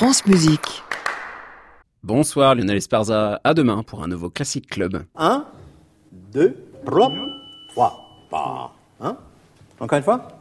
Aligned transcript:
France 0.00 0.24
Musique. 0.24 0.82
Bonsoir 2.02 2.54
Lionel 2.54 2.78
Esparza, 2.78 3.38
à 3.44 3.52
demain 3.52 3.82
pour 3.82 4.02
un 4.02 4.08
nouveau 4.08 4.30
Classic 4.30 4.66
Club. 4.66 5.04
1, 5.14 5.44
2, 6.32 6.56
3, 6.86 7.12
3, 8.30 8.74
Hein? 9.02 9.18
Encore 9.78 9.98
une 9.98 10.02
fois? 10.02 10.39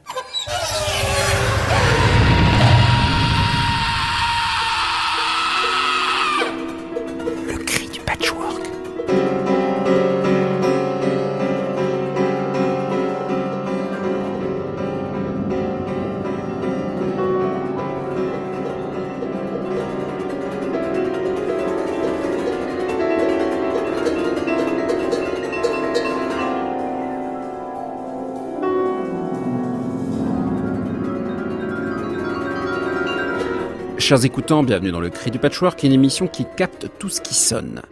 Chers 34.09 34.25
écoutants, 34.25 34.63
bienvenue 34.63 34.91
dans 34.91 35.01
le 35.01 35.11
Cri 35.11 35.29
du 35.29 35.37
Patchwork, 35.37 35.83
une 35.83 35.91
émission 35.91 36.25
qui 36.25 36.43
capte 36.57 36.87
tout 36.97 37.09
ce 37.09 37.21
qui 37.21 37.35
sonne. 37.35 37.83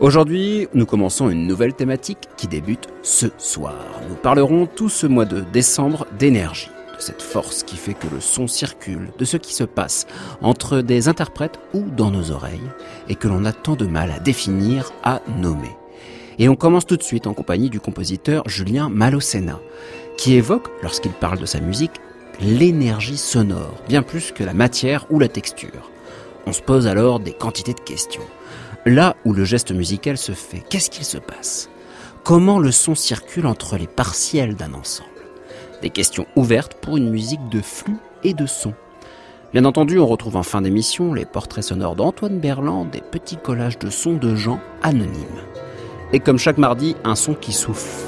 Aujourd'hui, 0.00 0.68
nous 0.74 0.84
commençons 0.84 1.30
une 1.30 1.46
nouvelle 1.46 1.72
thématique 1.72 2.28
qui 2.36 2.46
débute 2.46 2.88
ce 3.00 3.28
soir. 3.38 3.78
Nous 4.06 4.16
parlerons 4.16 4.66
tout 4.66 4.90
ce 4.90 5.06
mois 5.06 5.24
de 5.24 5.40
décembre 5.40 6.06
d'énergie, 6.18 6.68
de 6.94 7.00
cette 7.00 7.22
force 7.22 7.62
qui 7.62 7.76
fait 7.76 7.94
que 7.94 8.06
le 8.12 8.20
son 8.20 8.48
circule, 8.48 9.08
de 9.18 9.24
ce 9.24 9.38
qui 9.38 9.54
se 9.54 9.64
passe 9.64 10.06
entre 10.42 10.82
des 10.82 11.08
interprètes 11.08 11.58
ou 11.72 11.84
dans 11.84 12.10
nos 12.10 12.32
oreilles, 12.32 12.70
et 13.08 13.14
que 13.14 13.26
l'on 13.26 13.46
a 13.46 13.54
tant 13.54 13.76
de 13.76 13.86
mal 13.86 14.10
à 14.10 14.18
définir, 14.18 14.92
à 15.04 15.22
nommer. 15.38 15.74
Et 16.38 16.50
on 16.50 16.54
commence 16.54 16.84
tout 16.84 16.98
de 16.98 17.02
suite 17.02 17.26
en 17.26 17.32
compagnie 17.32 17.70
du 17.70 17.80
compositeur 17.80 18.46
Julien 18.46 18.90
Malocena, 18.90 19.58
qui 20.18 20.34
évoque, 20.34 20.68
lorsqu'il 20.82 21.12
parle 21.12 21.38
de 21.38 21.46
sa 21.46 21.60
musique, 21.60 21.92
l'énergie 22.40 23.16
sonore, 23.16 23.74
bien 23.88 24.02
plus 24.02 24.32
que 24.32 24.44
la 24.44 24.54
matière 24.54 25.06
ou 25.10 25.18
la 25.18 25.28
texture. 25.28 25.90
On 26.46 26.52
se 26.52 26.62
pose 26.62 26.86
alors 26.86 27.20
des 27.20 27.32
quantités 27.32 27.74
de 27.74 27.80
questions. 27.80 28.22
Là 28.84 29.16
où 29.24 29.32
le 29.32 29.44
geste 29.44 29.72
musical 29.72 30.16
se 30.16 30.32
fait, 30.32 30.62
qu'est-ce 30.68 30.90
qu'il 30.90 31.04
se 31.04 31.18
passe? 31.18 31.68
Comment 32.24 32.58
le 32.58 32.72
son 32.72 32.94
circule 32.94 33.46
entre 33.46 33.76
les 33.76 33.86
partiels 33.86 34.54
d'un 34.54 34.74
ensemble? 34.74 35.08
Des 35.82 35.90
questions 35.90 36.26
ouvertes 36.36 36.74
pour 36.74 36.96
une 36.96 37.10
musique 37.10 37.48
de 37.48 37.60
flux 37.60 37.98
et 38.22 38.34
de 38.34 38.46
son. 38.46 38.74
Bien 39.52 39.64
entendu, 39.64 39.98
on 39.98 40.06
retrouve 40.06 40.36
en 40.36 40.42
fin 40.42 40.62
d'émission 40.62 41.14
les 41.14 41.24
portraits 41.24 41.64
sonores 41.64 41.96
d'Antoine 41.96 42.38
Berland, 42.38 42.90
des 42.90 43.00
petits 43.00 43.36
collages 43.36 43.78
de 43.78 43.90
sons 43.90 44.16
de 44.16 44.34
gens 44.34 44.60
anonymes. 44.82 45.42
Et 46.12 46.20
comme 46.20 46.38
chaque 46.38 46.58
mardi, 46.58 46.96
un 47.04 47.14
son 47.14 47.34
qui 47.34 47.52
souffle 47.52 48.04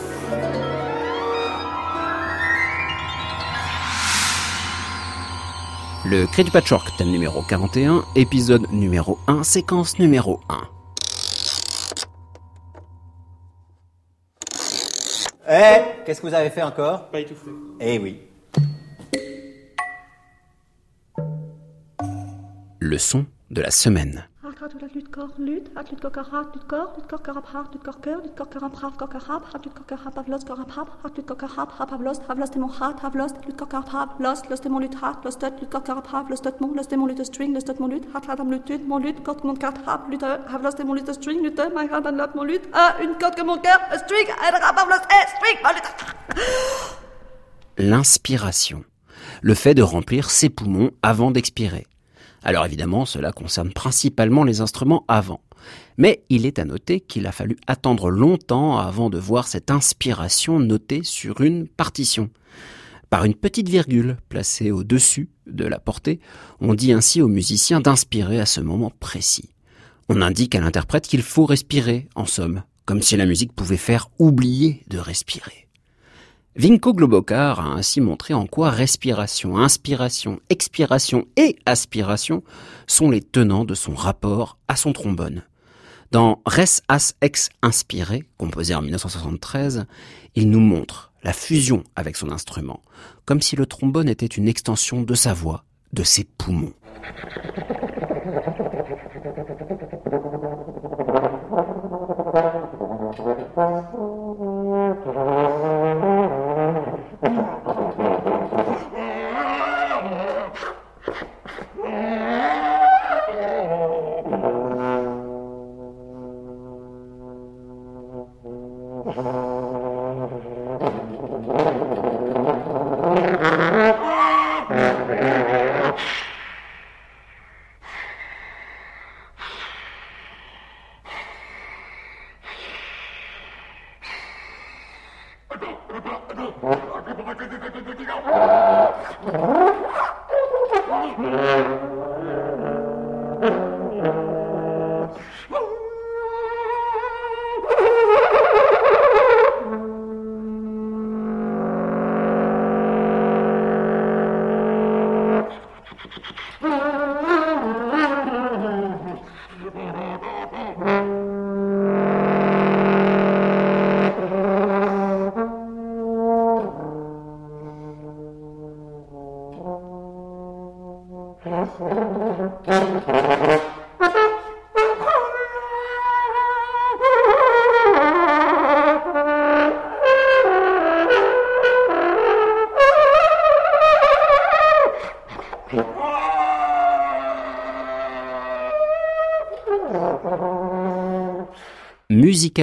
Le 6.04 6.27
Cri 6.27 6.44
du 6.44 6.50
Patchwork, 6.50 6.96
thème 6.96 7.10
numéro 7.10 7.42
41, 7.42 8.04
épisode 8.14 8.70
numéro 8.72 9.18
1, 9.27 9.42
séquence 9.42 9.98
numéro 9.98 10.41
1. 10.48 10.68
Eh, 15.50 16.04
qu'est-ce 16.04 16.20
que 16.20 16.26
vous 16.26 16.34
avez 16.34 16.50
fait 16.50 16.62
encore? 16.62 17.10
Pas 17.10 17.20
étouffé. 17.20 17.50
Eh 17.80 17.98
oui. 17.98 18.20
Le 22.78 22.98
son 22.98 23.26
de 23.50 23.60
la 23.60 23.70
semaine. 23.70 24.28
Kor 25.19 25.30
lut, 25.36 25.64
hart 25.74 25.91
lut 25.91 26.16
hart 26.30 26.55
lut 26.55 26.69
kor, 26.69 26.92
lut 26.97 27.08
kor 27.11 27.19
lut 28.22 28.36
kor 28.36 28.47
kor 28.47 28.92
kokar 28.97 29.22
hap, 29.28 29.42
hart 29.53 29.65
lut 29.66 29.75
avlos 32.28 32.50
de 32.50 32.59
mon 32.60 32.69
string, 37.25 37.53
los 37.53 37.65
tot 37.65 37.81
mon 37.81 37.88
lut, 37.88 38.03
mon 38.87 38.98
lut 38.98 39.15
string, 41.12 41.42
lut 41.42 41.60
my 41.75 41.88
mon 42.34 42.44
lut, 42.44 42.62
ah 42.72 42.94
a 43.91 43.98
string, 43.98 44.28
eh 44.28 44.53
string, 45.34 45.59
mon 45.65 45.72
lut. 45.75 45.88
L'inspiration. 47.76 48.84
Le 49.42 49.54
fait 49.54 49.75
de 49.75 49.82
remplir 49.82 50.31
ses 50.31 50.48
poumons 50.48 50.92
avant 51.03 51.32
d'expirer. 51.32 51.88
Alors 52.43 52.65
évidemment, 52.65 53.04
cela 53.04 53.32
concerne 53.32 53.72
principalement 53.72 54.44
les 54.44 54.60
instruments 54.60 55.04
avant. 55.09 55.41
Mais 55.97 56.25
il 56.28 56.47
est 56.47 56.59
à 56.59 56.65
noter 56.65 57.00
qu'il 57.00 57.26
a 57.26 57.32
fallu 57.32 57.56
attendre 57.66 58.10
longtemps 58.10 58.78
avant 58.78 59.10
de 59.10 59.19
voir 59.19 59.49
cette 59.49 59.71
inspiration 59.71 60.60
notée 60.60 61.03
sur 61.03 61.41
une 61.41 61.66
partition. 61.66 62.31
Par 63.10 63.25
une 63.25 63.34
petite 63.34 63.69
virgule 63.69 64.16
placée 64.28 64.71
au-dessus 64.71 65.31
de 65.47 65.65
la 65.65 65.78
portée, 65.78 66.21
on 66.60 66.75
dit 66.75 66.93
ainsi 66.93 67.22
au 67.22 67.28
musicien 67.28 67.81
d'inspirer 67.81 68.38
à 68.38 68.47
ce 68.47 68.60
moment 68.60 68.93
précis. 69.00 69.50
On 70.09 70.22
indique 70.22 70.54
à 70.54 70.60
l'interprète 70.60 71.06
qu'il 71.06 71.22
faut 71.22 71.47
respirer, 71.47 72.09
en 72.15 72.27
somme, 72.27 72.62
comme 72.84 73.03
si 73.03 73.16
la 73.16 73.27
musique 73.27 73.53
pouvait 73.53 73.77
faire 73.77 74.09
oublier 74.19 74.84
de 74.88 74.98
respirer. 74.98 75.67
Vinko 76.58 76.92
Globokar 76.92 77.60
a 77.60 77.74
ainsi 77.74 78.00
montré 78.00 78.34
en 78.34 78.44
quoi 78.46 78.70
respiration, 78.70 79.56
inspiration, 79.58 80.41
expiration 80.50 81.24
et 81.36 81.54
aspiration 81.66 82.42
sont 82.88 83.10
les 83.10 83.20
tenants 83.20 83.64
de 83.64 83.74
son 83.74 83.94
rapport 83.94 84.58
à 84.66 84.74
son 84.74 84.92
trombone. 84.92 85.44
Dans 86.10 86.42
Res 86.47 86.82
As 86.88 87.14
Ex 87.20 87.50
Inspiré, 87.62 88.24
composé 88.38 88.74
en 88.74 88.82
1973, 88.82 89.86
il 90.34 90.50
nous 90.50 90.58
montre 90.58 91.12
la 91.22 91.32
fusion 91.32 91.84
avec 91.94 92.16
son 92.16 92.32
instrument, 92.32 92.82
comme 93.24 93.41
si 93.41 93.54
le 93.54 93.66
trombone 93.66 94.08
était 94.08 94.26
une 94.26 94.48
extension 94.48 95.02
de 95.02 95.14
sa 95.14 95.34
voix, 95.34 95.62
de 95.92 96.02
ses 96.02 96.24
poumons. 96.24 96.74
Mm-hmm. 141.19 141.78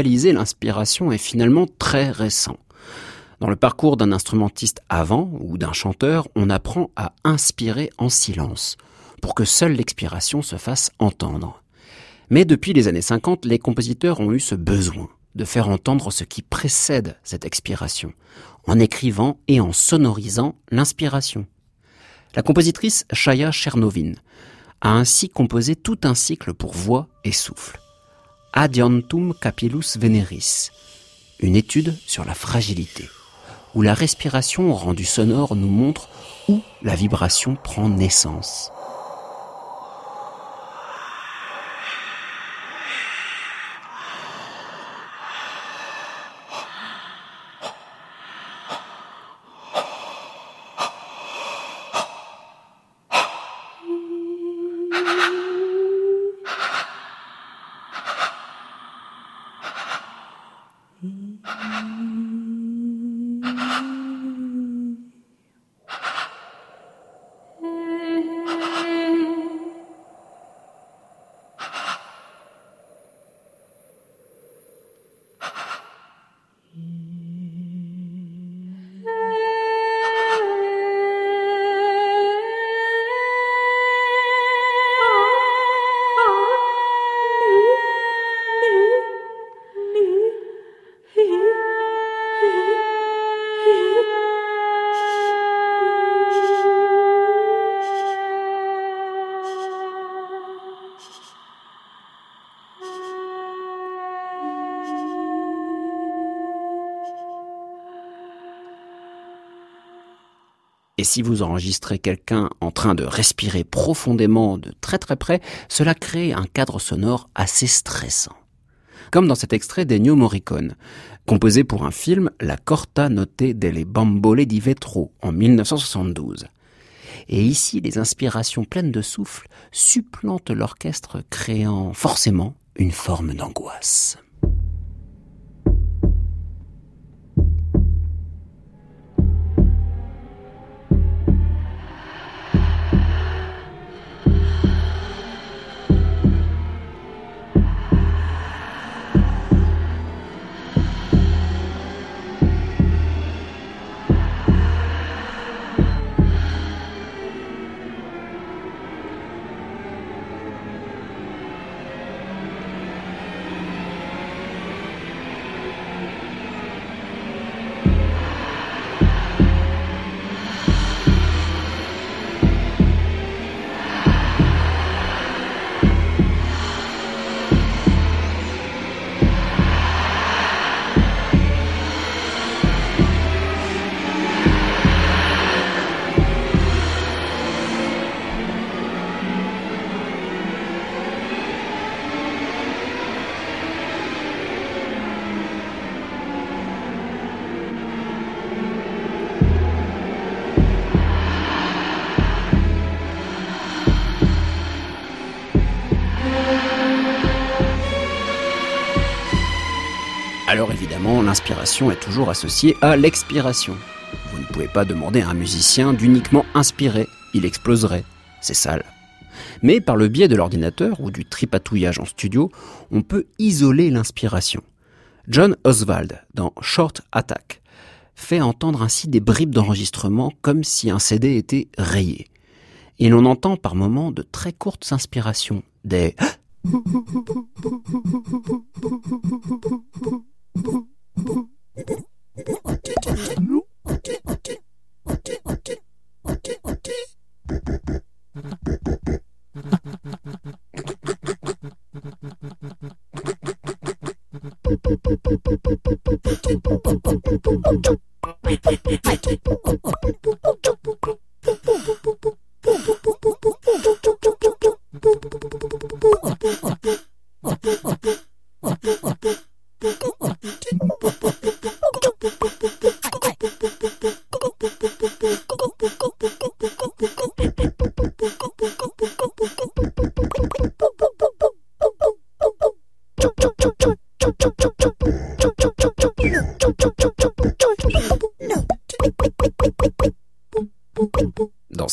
L'inspiration 0.04 1.12
est 1.12 1.18
finalement 1.18 1.68
très 1.80 2.12
récent. 2.12 2.58
Dans 3.40 3.50
le 3.50 3.56
parcours 3.56 3.98
d'un 3.98 4.12
instrumentiste 4.12 4.82
avant 4.90 5.30
ou 5.40 5.58
d'un 5.58 5.74
chanteur, 5.74 6.28
on 6.36 6.50
apprend 6.50 6.90
à 6.96 7.14
inspirer 7.24 7.90
en 7.98 8.10
silence, 8.10 8.78
pour 9.22 9.36
que 9.36 9.46
seule 9.46 9.74
l'expiration 9.74 10.42
se 10.42 10.58
fasse 10.58 10.92
entendre. 11.00 11.62
Mais 12.30 12.46
depuis 12.46 12.74
les 12.74 12.88
années 12.88 13.02
50, 13.02 13.46
les 13.46 13.60
compositeurs 13.60 14.20
ont 14.20 14.32
eu 14.32 14.40
ce 14.40 14.56
besoin 14.56 15.10
de 15.36 15.46
faire 15.46 15.70
entendre 15.70 16.12
ce 16.12 16.24
qui 16.24 16.42
précède 16.42 17.18
cette 17.24 17.46
expiration, 17.46 18.14
en 18.68 18.80
écrivant 18.80 19.38
et 19.48 19.60
en 19.60 19.74
sonorisant 19.74 20.56
l'inspiration. 20.72 21.46
La 22.36 22.42
compositrice 22.42 23.06
Chaya 23.14 23.52
Chernovin 23.52 24.14
a 24.82 24.92
ainsi 24.92 25.30
composé 25.30 25.76
tout 25.76 26.00
un 26.04 26.16
cycle 26.16 26.54
pour 26.54 26.74
voix 26.74 27.08
et 27.24 27.32
souffle. 27.32 27.80
Adiantum 28.58 29.34
Capillus 29.34 29.98
Veneris, 30.00 30.72
une 31.42 31.58
étude 31.58 31.94
sur 32.08 32.24
la 32.24 32.34
fragilité, 32.34 33.10
où 33.74 33.82
la 33.82 33.94
respiration 33.94 34.74
rendue 34.74 35.04
sonore 35.04 35.58
nous 35.58 35.68
montre 35.68 36.08
où 36.48 36.62
la 36.82 36.96
vibration 36.96 37.58
prend 37.62 37.90
naissance. 37.90 38.72
Si 111.06 111.22
vous 111.22 111.42
enregistrez 111.42 112.00
quelqu'un 112.00 112.50
en 112.60 112.72
train 112.72 112.96
de 112.96 113.06
respirer 113.06 113.64
profondément 113.64 114.58
de 114.58 114.74
très 114.82 114.98
très 114.98 115.16
près, 115.16 115.40
cela 115.70 115.94
crée 115.94 116.34
un 116.34 116.46
cadre 116.46 116.80
sonore 116.80 117.30
assez 117.36 117.68
stressant. 117.68 118.36
Comme 119.12 119.28
dans 119.28 119.36
cet 119.36 119.54
extrait 119.54 119.86
d'Ennio 119.86 120.16
Morricone, 120.16 120.76
composé 121.26 121.64
pour 121.64 121.86
un 121.86 121.92
film 121.92 122.30
La 122.42 122.58
Corta 122.58 123.08
Notte 123.08 123.44
delle 123.44 123.86
Bambole 123.86 124.46
di 124.46 124.60
Vetro 124.60 125.14
en 125.22 125.32
1972. 125.32 126.48
Et 127.30 127.42
ici, 127.42 127.80
les 127.82 127.98
inspirations 127.98 128.66
pleines 128.66 128.92
de 128.92 129.02
souffle 129.02 129.48
supplantent 129.72 130.52
l'orchestre, 130.52 131.24
créant 131.30 131.94
forcément 131.94 132.56
une 132.76 132.92
forme 132.92 133.34
d'angoisse. 133.34 134.18
Évidemment, 210.96 211.22
l'inspiration 211.22 211.92
est 211.92 212.00
toujours 212.00 212.30
associée 212.30 212.78
à 212.82 212.96
l'expiration. 212.96 213.76
Vous 214.32 214.40
ne 214.40 214.46
pouvez 214.46 214.70
pas 214.70 214.86
demander 214.86 215.22
à 215.22 215.30
un 215.30 215.34
musicien 215.34 215.94
d'uniquement 215.94 216.46
inspirer, 216.54 217.08
il 217.34 217.44
exploserait. 217.44 218.06
C'est 218.40 218.54
sale. 218.54 218.86
Mais 219.62 219.82
par 219.82 219.98
le 219.98 220.08
biais 220.08 220.30
de 220.30 220.38
l'ordinateur 220.38 221.02
ou 221.02 221.12
du 221.12 221.26
tripatouillage 221.26 222.00
en 222.00 222.06
studio, 222.06 222.50
on 222.92 223.02
peut 223.02 223.26
isoler 223.40 223.90
l'inspiration. 223.90 224.62
John 225.28 225.58
Oswald, 225.66 226.24
dans 226.34 226.54
Short 226.62 227.02
Attack, 227.12 227.62
fait 228.16 228.40
entendre 228.40 228.82
ainsi 228.82 229.10
des 229.10 229.20
bribes 229.20 229.54
d'enregistrement 229.54 230.32
comme 230.42 230.64
si 230.64 230.90
un 230.90 231.00
CD 231.00 231.36
était 231.36 231.68
rayé. 231.78 232.28
Et 233.00 233.10
l'on 233.10 233.26
entend 233.26 233.58
par 233.58 233.76
moments 233.76 234.12
de 234.12 234.22
très 234.22 234.54
courtes 234.54 234.88
inspirations, 234.92 235.62
des 235.84 236.16
Dans 240.56 240.88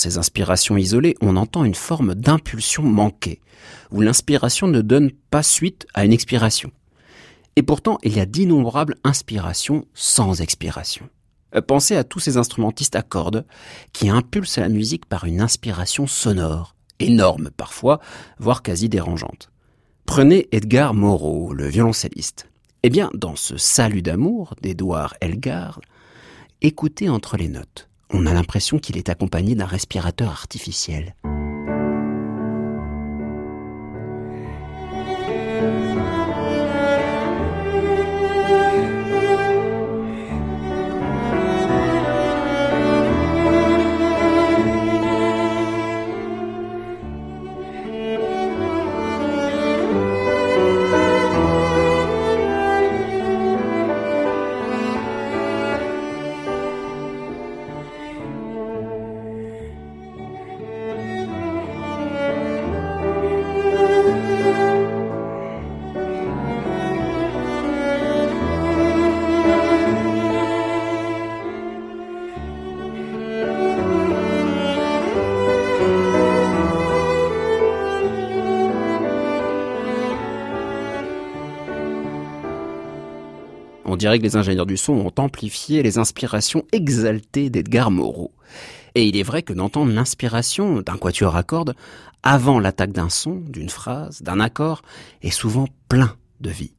ces 0.02 0.18
inspirations 0.18 0.76
isolées, 0.76 1.14
on 1.20 1.36
entend 1.36 1.64
une 1.64 1.74
forme 1.74 2.14
d'impulsion 2.14 2.82
manquée, 2.82 3.40
où 3.90 4.00
l'inspiration 4.00 4.68
ne 4.68 4.82
donne 4.82 5.10
pas 5.30 5.42
suite 5.42 5.86
à 5.94 6.04
une 6.04 6.12
expiration. 6.12 6.70
Et 7.56 7.62
pourtant, 7.62 7.98
il 8.02 8.16
y 8.16 8.20
a 8.20 8.26
d'innombrables 8.26 8.96
inspirations 9.04 9.86
sans 9.94 10.40
expiration. 10.40 11.08
Euh, 11.54 11.60
pensez 11.60 11.96
à 11.96 12.04
tous 12.04 12.20
ces 12.20 12.36
instrumentistes 12.36 12.96
à 12.96 13.02
cordes 13.02 13.44
qui 13.92 14.08
impulsent 14.08 14.58
la 14.58 14.68
musique 14.68 15.06
par 15.06 15.24
une 15.24 15.40
inspiration 15.40 16.06
sonore 16.06 16.74
énormes 17.02 17.50
parfois, 17.56 18.00
voire 18.38 18.62
quasi 18.62 18.88
dérangeantes. 18.88 19.50
Prenez 20.06 20.48
Edgar 20.52 20.94
Moreau, 20.94 21.52
le 21.52 21.66
violoncelliste. 21.66 22.48
Eh 22.82 22.90
bien, 22.90 23.10
dans 23.14 23.36
ce 23.36 23.56
salut 23.56 24.02
d'amour 24.02 24.54
d'Edouard 24.60 25.14
Elgar, 25.20 25.80
écoutez 26.60 27.08
entre 27.08 27.36
les 27.36 27.48
notes. 27.48 27.88
On 28.14 28.26
a 28.26 28.34
l'impression 28.34 28.78
qu'il 28.78 28.98
est 28.98 29.08
accompagné 29.08 29.54
d'un 29.54 29.64
respirateur 29.64 30.30
artificiel. 30.30 31.14
Dirait 84.02 84.18
que 84.18 84.24
les 84.24 84.36
ingénieurs 84.36 84.66
du 84.66 84.76
son 84.76 84.94
ont 84.94 85.12
amplifié 85.16 85.82
les 85.82 85.98
inspirations 85.98 86.64
exaltées 86.72 87.50
d'Edgar 87.50 87.90
Moreau. 87.90 88.32
Et 88.96 89.06
il 89.06 89.16
est 89.16 89.22
vrai 89.22 89.42
que 89.42 89.52
d'entendre 89.52 89.92
l'inspiration 89.92 90.80
d'un 90.80 90.96
quatuor 90.96 91.36
à 91.36 91.44
cordes 91.44 91.74
avant 92.24 92.58
l'attaque 92.58 92.92
d'un 92.92 93.08
son, 93.08 93.36
d'une 93.36 93.68
phrase, 93.68 94.20
d'un 94.22 94.40
accord, 94.40 94.82
est 95.22 95.30
souvent 95.30 95.68
plein 95.88 96.16
de 96.40 96.50
vie 96.50 96.74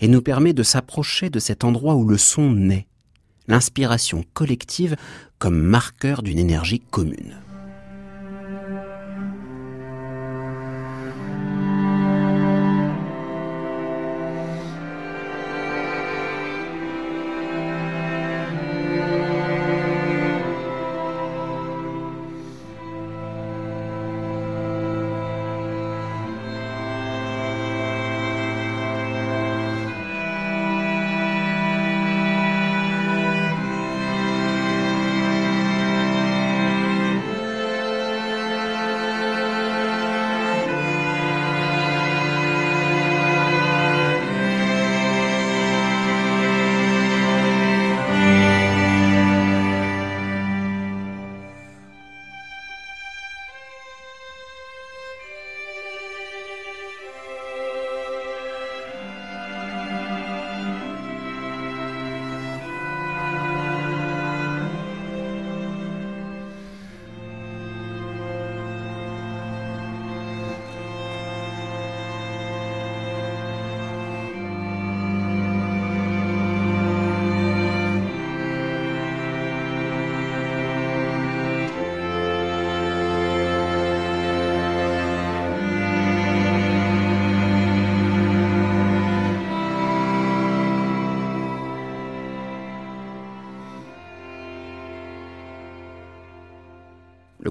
et 0.00 0.08
nous 0.08 0.22
permet 0.22 0.54
de 0.54 0.62
s'approcher 0.62 1.28
de 1.28 1.38
cet 1.38 1.64
endroit 1.64 1.96
où 1.96 2.08
le 2.08 2.16
son 2.16 2.50
naît, 2.50 2.86
l'inspiration 3.46 4.24
collective 4.32 4.96
comme 5.38 5.60
marqueur 5.60 6.22
d'une 6.22 6.38
énergie 6.38 6.80
commune. 6.80 7.43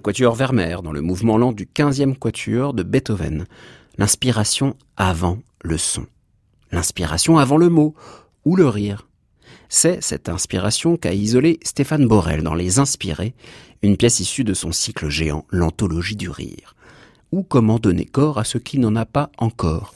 Quatuor 0.04 0.36
Vermeer 0.36 0.84
dans 0.84 0.92
le 0.92 1.02
mouvement 1.02 1.38
lent 1.38 1.54
du 1.54 1.66
15e 1.66 2.16
quatuor 2.16 2.74
de 2.74 2.84
Beethoven, 2.84 3.48
l'inspiration 3.98 4.76
avant 4.98 5.40
le 5.64 5.78
son, 5.78 6.06
l'inspiration 6.72 7.40
avant 7.40 7.58
le 7.58 7.70
mot 7.70 7.96
ou 8.46 8.56
le 8.56 8.68
rire. 8.68 9.08
C'est 9.70 10.04
cette 10.04 10.30
inspiration 10.30 10.98
qu'a 10.98 11.14
isolé 11.14 11.58
Stéphane 11.64 12.06
Borel 12.06 12.44
dans 12.44 12.54
Les 12.54 12.78
Inspirés, 12.78 13.34
une 13.82 13.98
pièce 13.98 14.20
issue 14.20 14.44
de 14.44 14.54
son 14.54 14.72
cycle 14.72 15.10
géant 15.10 15.46
L'anthologie 15.50 16.18
du 16.18 16.30
rire, 16.30 16.76
ou 17.32 17.42
comment 17.42 17.80
donner 17.80 18.06
corps 18.06 18.38
à 18.38 18.44
ce 18.44 18.58
qui 18.58 18.78
n'en 18.80 18.96
a 18.96 19.06
pas 19.06 19.32
encore. 19.38 19.96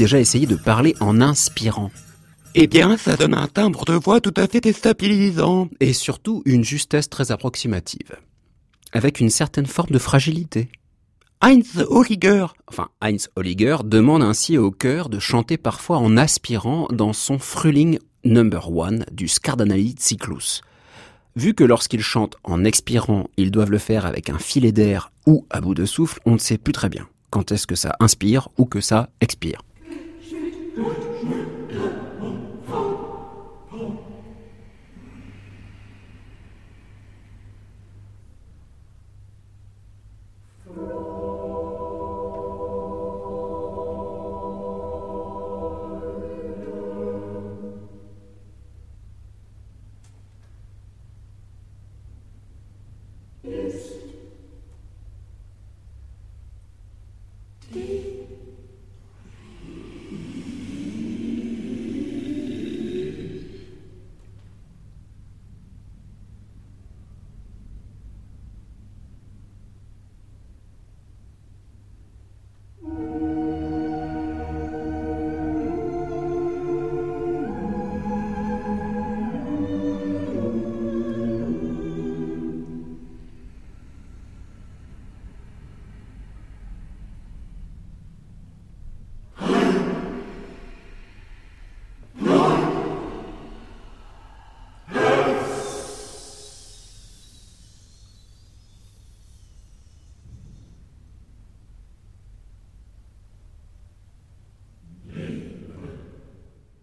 Déjà 0.00 0.18
essayé 0.18 0.46
de 0.46 0.56
parler 0.56 0.94
en 1.00 1.20
inspirant 1.20 1.90
Eh 2.54 2.66
bien, 2.66 2.96
ça 2.96 3.16
donne 3.16 3.34
un 3.34 3.48
timbre 3.48 3.84
de 3.84 3.92
voix 3.92 4.22
tout 4.22 4.32
à 4.34 4.46
fait 4.46 4.62
déstabilisant. 4.62 5.68
Et 5.78 5.92
surtout 5.92 6.40
une 6.46 6.64
justesse 6.64 7.10
très 7.10 7.32
approximative, 7.32 8.16
avec 8.92 9.20
une 9.20 9.28
certaine 9.28 9.66
forme 9.66 9.90
de 9.90 9.98
fragilité. 9.98 10.70
Heinz 11.42 11.84
Holliger. 11.90 12.46
Enfin, 12.66 12.88
Heinz 13.02 13.28
Holliger 13.36 13.76
demande 13.84 14.22
ainsi 14.22 14.56
au 14.56 14.70
chœur 14.70 15.10
de 15.10 15.18
chanter 15.18 15.58
parfois 15.58 15.98
en 15.98 16.16
aspirant 16.16 16.88
dans 16.90 17.12
son 17.12 17.38
Frühling 17.38 17.98
Number 18.24 18.74
One 18.74 19.04
du 19.12 19.28
Scardanali 19.28 19.96
Cyclus. 19.98 20.62
Vu 21.36 21.52
que 21.52 21.64
lorsqu'ils 21.64 22.02
chantent 22.02 22.36
en 22.42 22.64
expirant, 22.64 23.28
ils 23.36 23.50
doivent 23.50 23.70
le 23.70 23.76
faire 23.76 24.06
avec 24.06 24.30
un 24.30 24.38
filet 24.38 24.72
d'air 24.72 25.12
ou 25.26 25.44
à 25.50 25.60
bout 25.60 25.74
de 25.74 25.84
souffle, 25.84 26.20
on 26.24 26.32
ne 26.32 26.38
sait 26.38 26.56
plus 26.56 26.72
très 26.72 26.88
bien 26.88 27.06
quand 27.28 27.52
est-ce 27.52 27.66
que 27.66 27.76
ça 27.76 27.96
inspire 28.00 28.48
ou 28.56 28.64
que 28.64 28.80
ça 28.80 29.10
expire. 29.20 29.60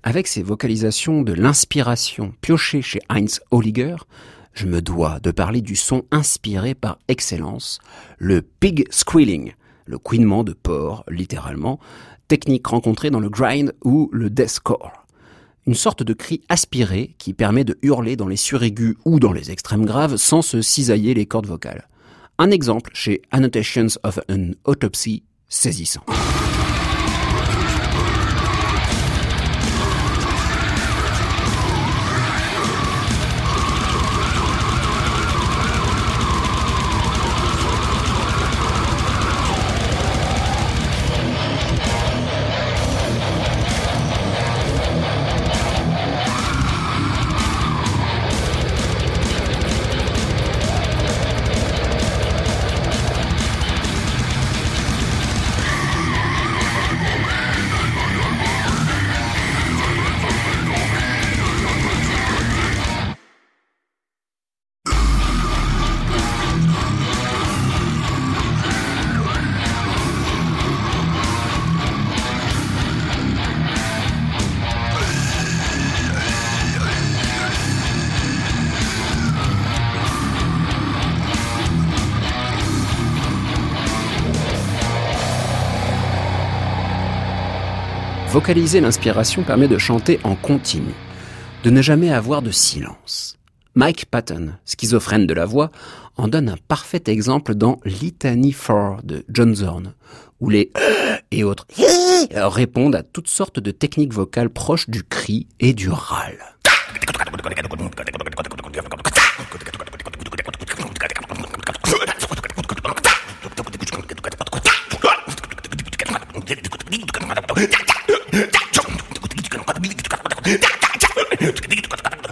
Avec 0.07 0.27
ces 0.27 0.41
vocalisations 0.41 1.21
de 1.21 1.33
l'inspiration 1.33 2.33
piochées 2.39 2.81
chez 2.81 3.01
Heinz 3.09 3.41
Holliger, 3.51 3.97
je 4.53 4.65
me 4.65 4.81
dois 4.81 5.19
de 5.19 5.31
parler 5.31 5.59
du 5.59 5.75
son 5.75 6.05
inspiré 6.11 6.75
par 6.75 6.97
excellence, 7.09 7.79
le 8.17 8.41
pig 8.41 8.87
squealing, 8.89 9.51
le 9.85 9.97
couinement 9.97 10.45
de 10.45 10.53
porc, 10.53 11.03
littéralement, 11.09 11.77
technique 12.29 12.67
rencontrée 12.67 13.09
dans 13.09 13.19
le 13.19 13.29
grind 13.29 13.73
ou 13.83 14.09
le 14.13 14.29
deathcore. 14.29 15.05
Une 15.65 15.75
sorte 15.75 16.03
de 16.03 16.13
cri 16.13 16.39
aspiré 16.47 17.13
qui 17.17 17.33
permet 17.33 17.65
de 17.65 17.77
hurler 17.81 18.15
dans 18.15 18.29
les 18.29 18.37
suraigus 18.37 18.95
ou 19.03 19.19
dans 19.19 19.33
les 19.33 19.51
extrêmes 19.51 19.85
graves 19.85 20.15
sans 20.15 20.41
se 20.41 20.61
cisailler 20.61 21.15
les 21.15 21.25
cordes 21.25 21.47
vocales. 21.47 21.85
Un 22.37 22.51
exemple 22.51 22.91
chez 22.93 23.23
Annotations 23.31 23.99
of 24.03 24.21
an 24.31 24.51
Autopsy 24.63 25.23
saisissant. 25.49 26.05
L'inspiration 88.47 89.43
permet 89.43 89.67
de 89.67 89.77
chanter 89.77 90.21
en 90.23 90.35
continu, 90.35 90.93
de 91.65 91.69
ne 91.69 91.81
jamais 91.81 92.13
avoir 92.13 92.41
de 92.41 92.49
silence. 92.49 93.37
Mike 93.75 94.05
Patton, 94.05 94.53
schizophrène 94.63 95.27
de 95.27 95.33
la 95.33 95.45
voix, 95.45 95.69
en 96.15 96.29
donne 96.29 96.47
un 96.47 96.55
parfait 96.69 97.03
exemple 97.07 97.55
dans 97.55 97.81
Litany 97.83 98.53
4 98.53 99.03
de 99.03 99.25
John 99.27 99.53
Zorn, 99.53 99.93
où 100.39 100.49
les 100.49 100.71
et 101.31 101.43
autres 101.43 101.67
répondent 102.33 102.95
à 102.95 103.03
toutes 103.03 103.27
sortes 103.27 103.59
de 103.59 103.71
techniques 103.71 104.13
vocales 104.13 104.49
proches 104.49 104.89
du 104.89 105.03
cri 105.03 105.47
et 105.59 105.73
du 105.73 105.89
râle. 105.89 106.39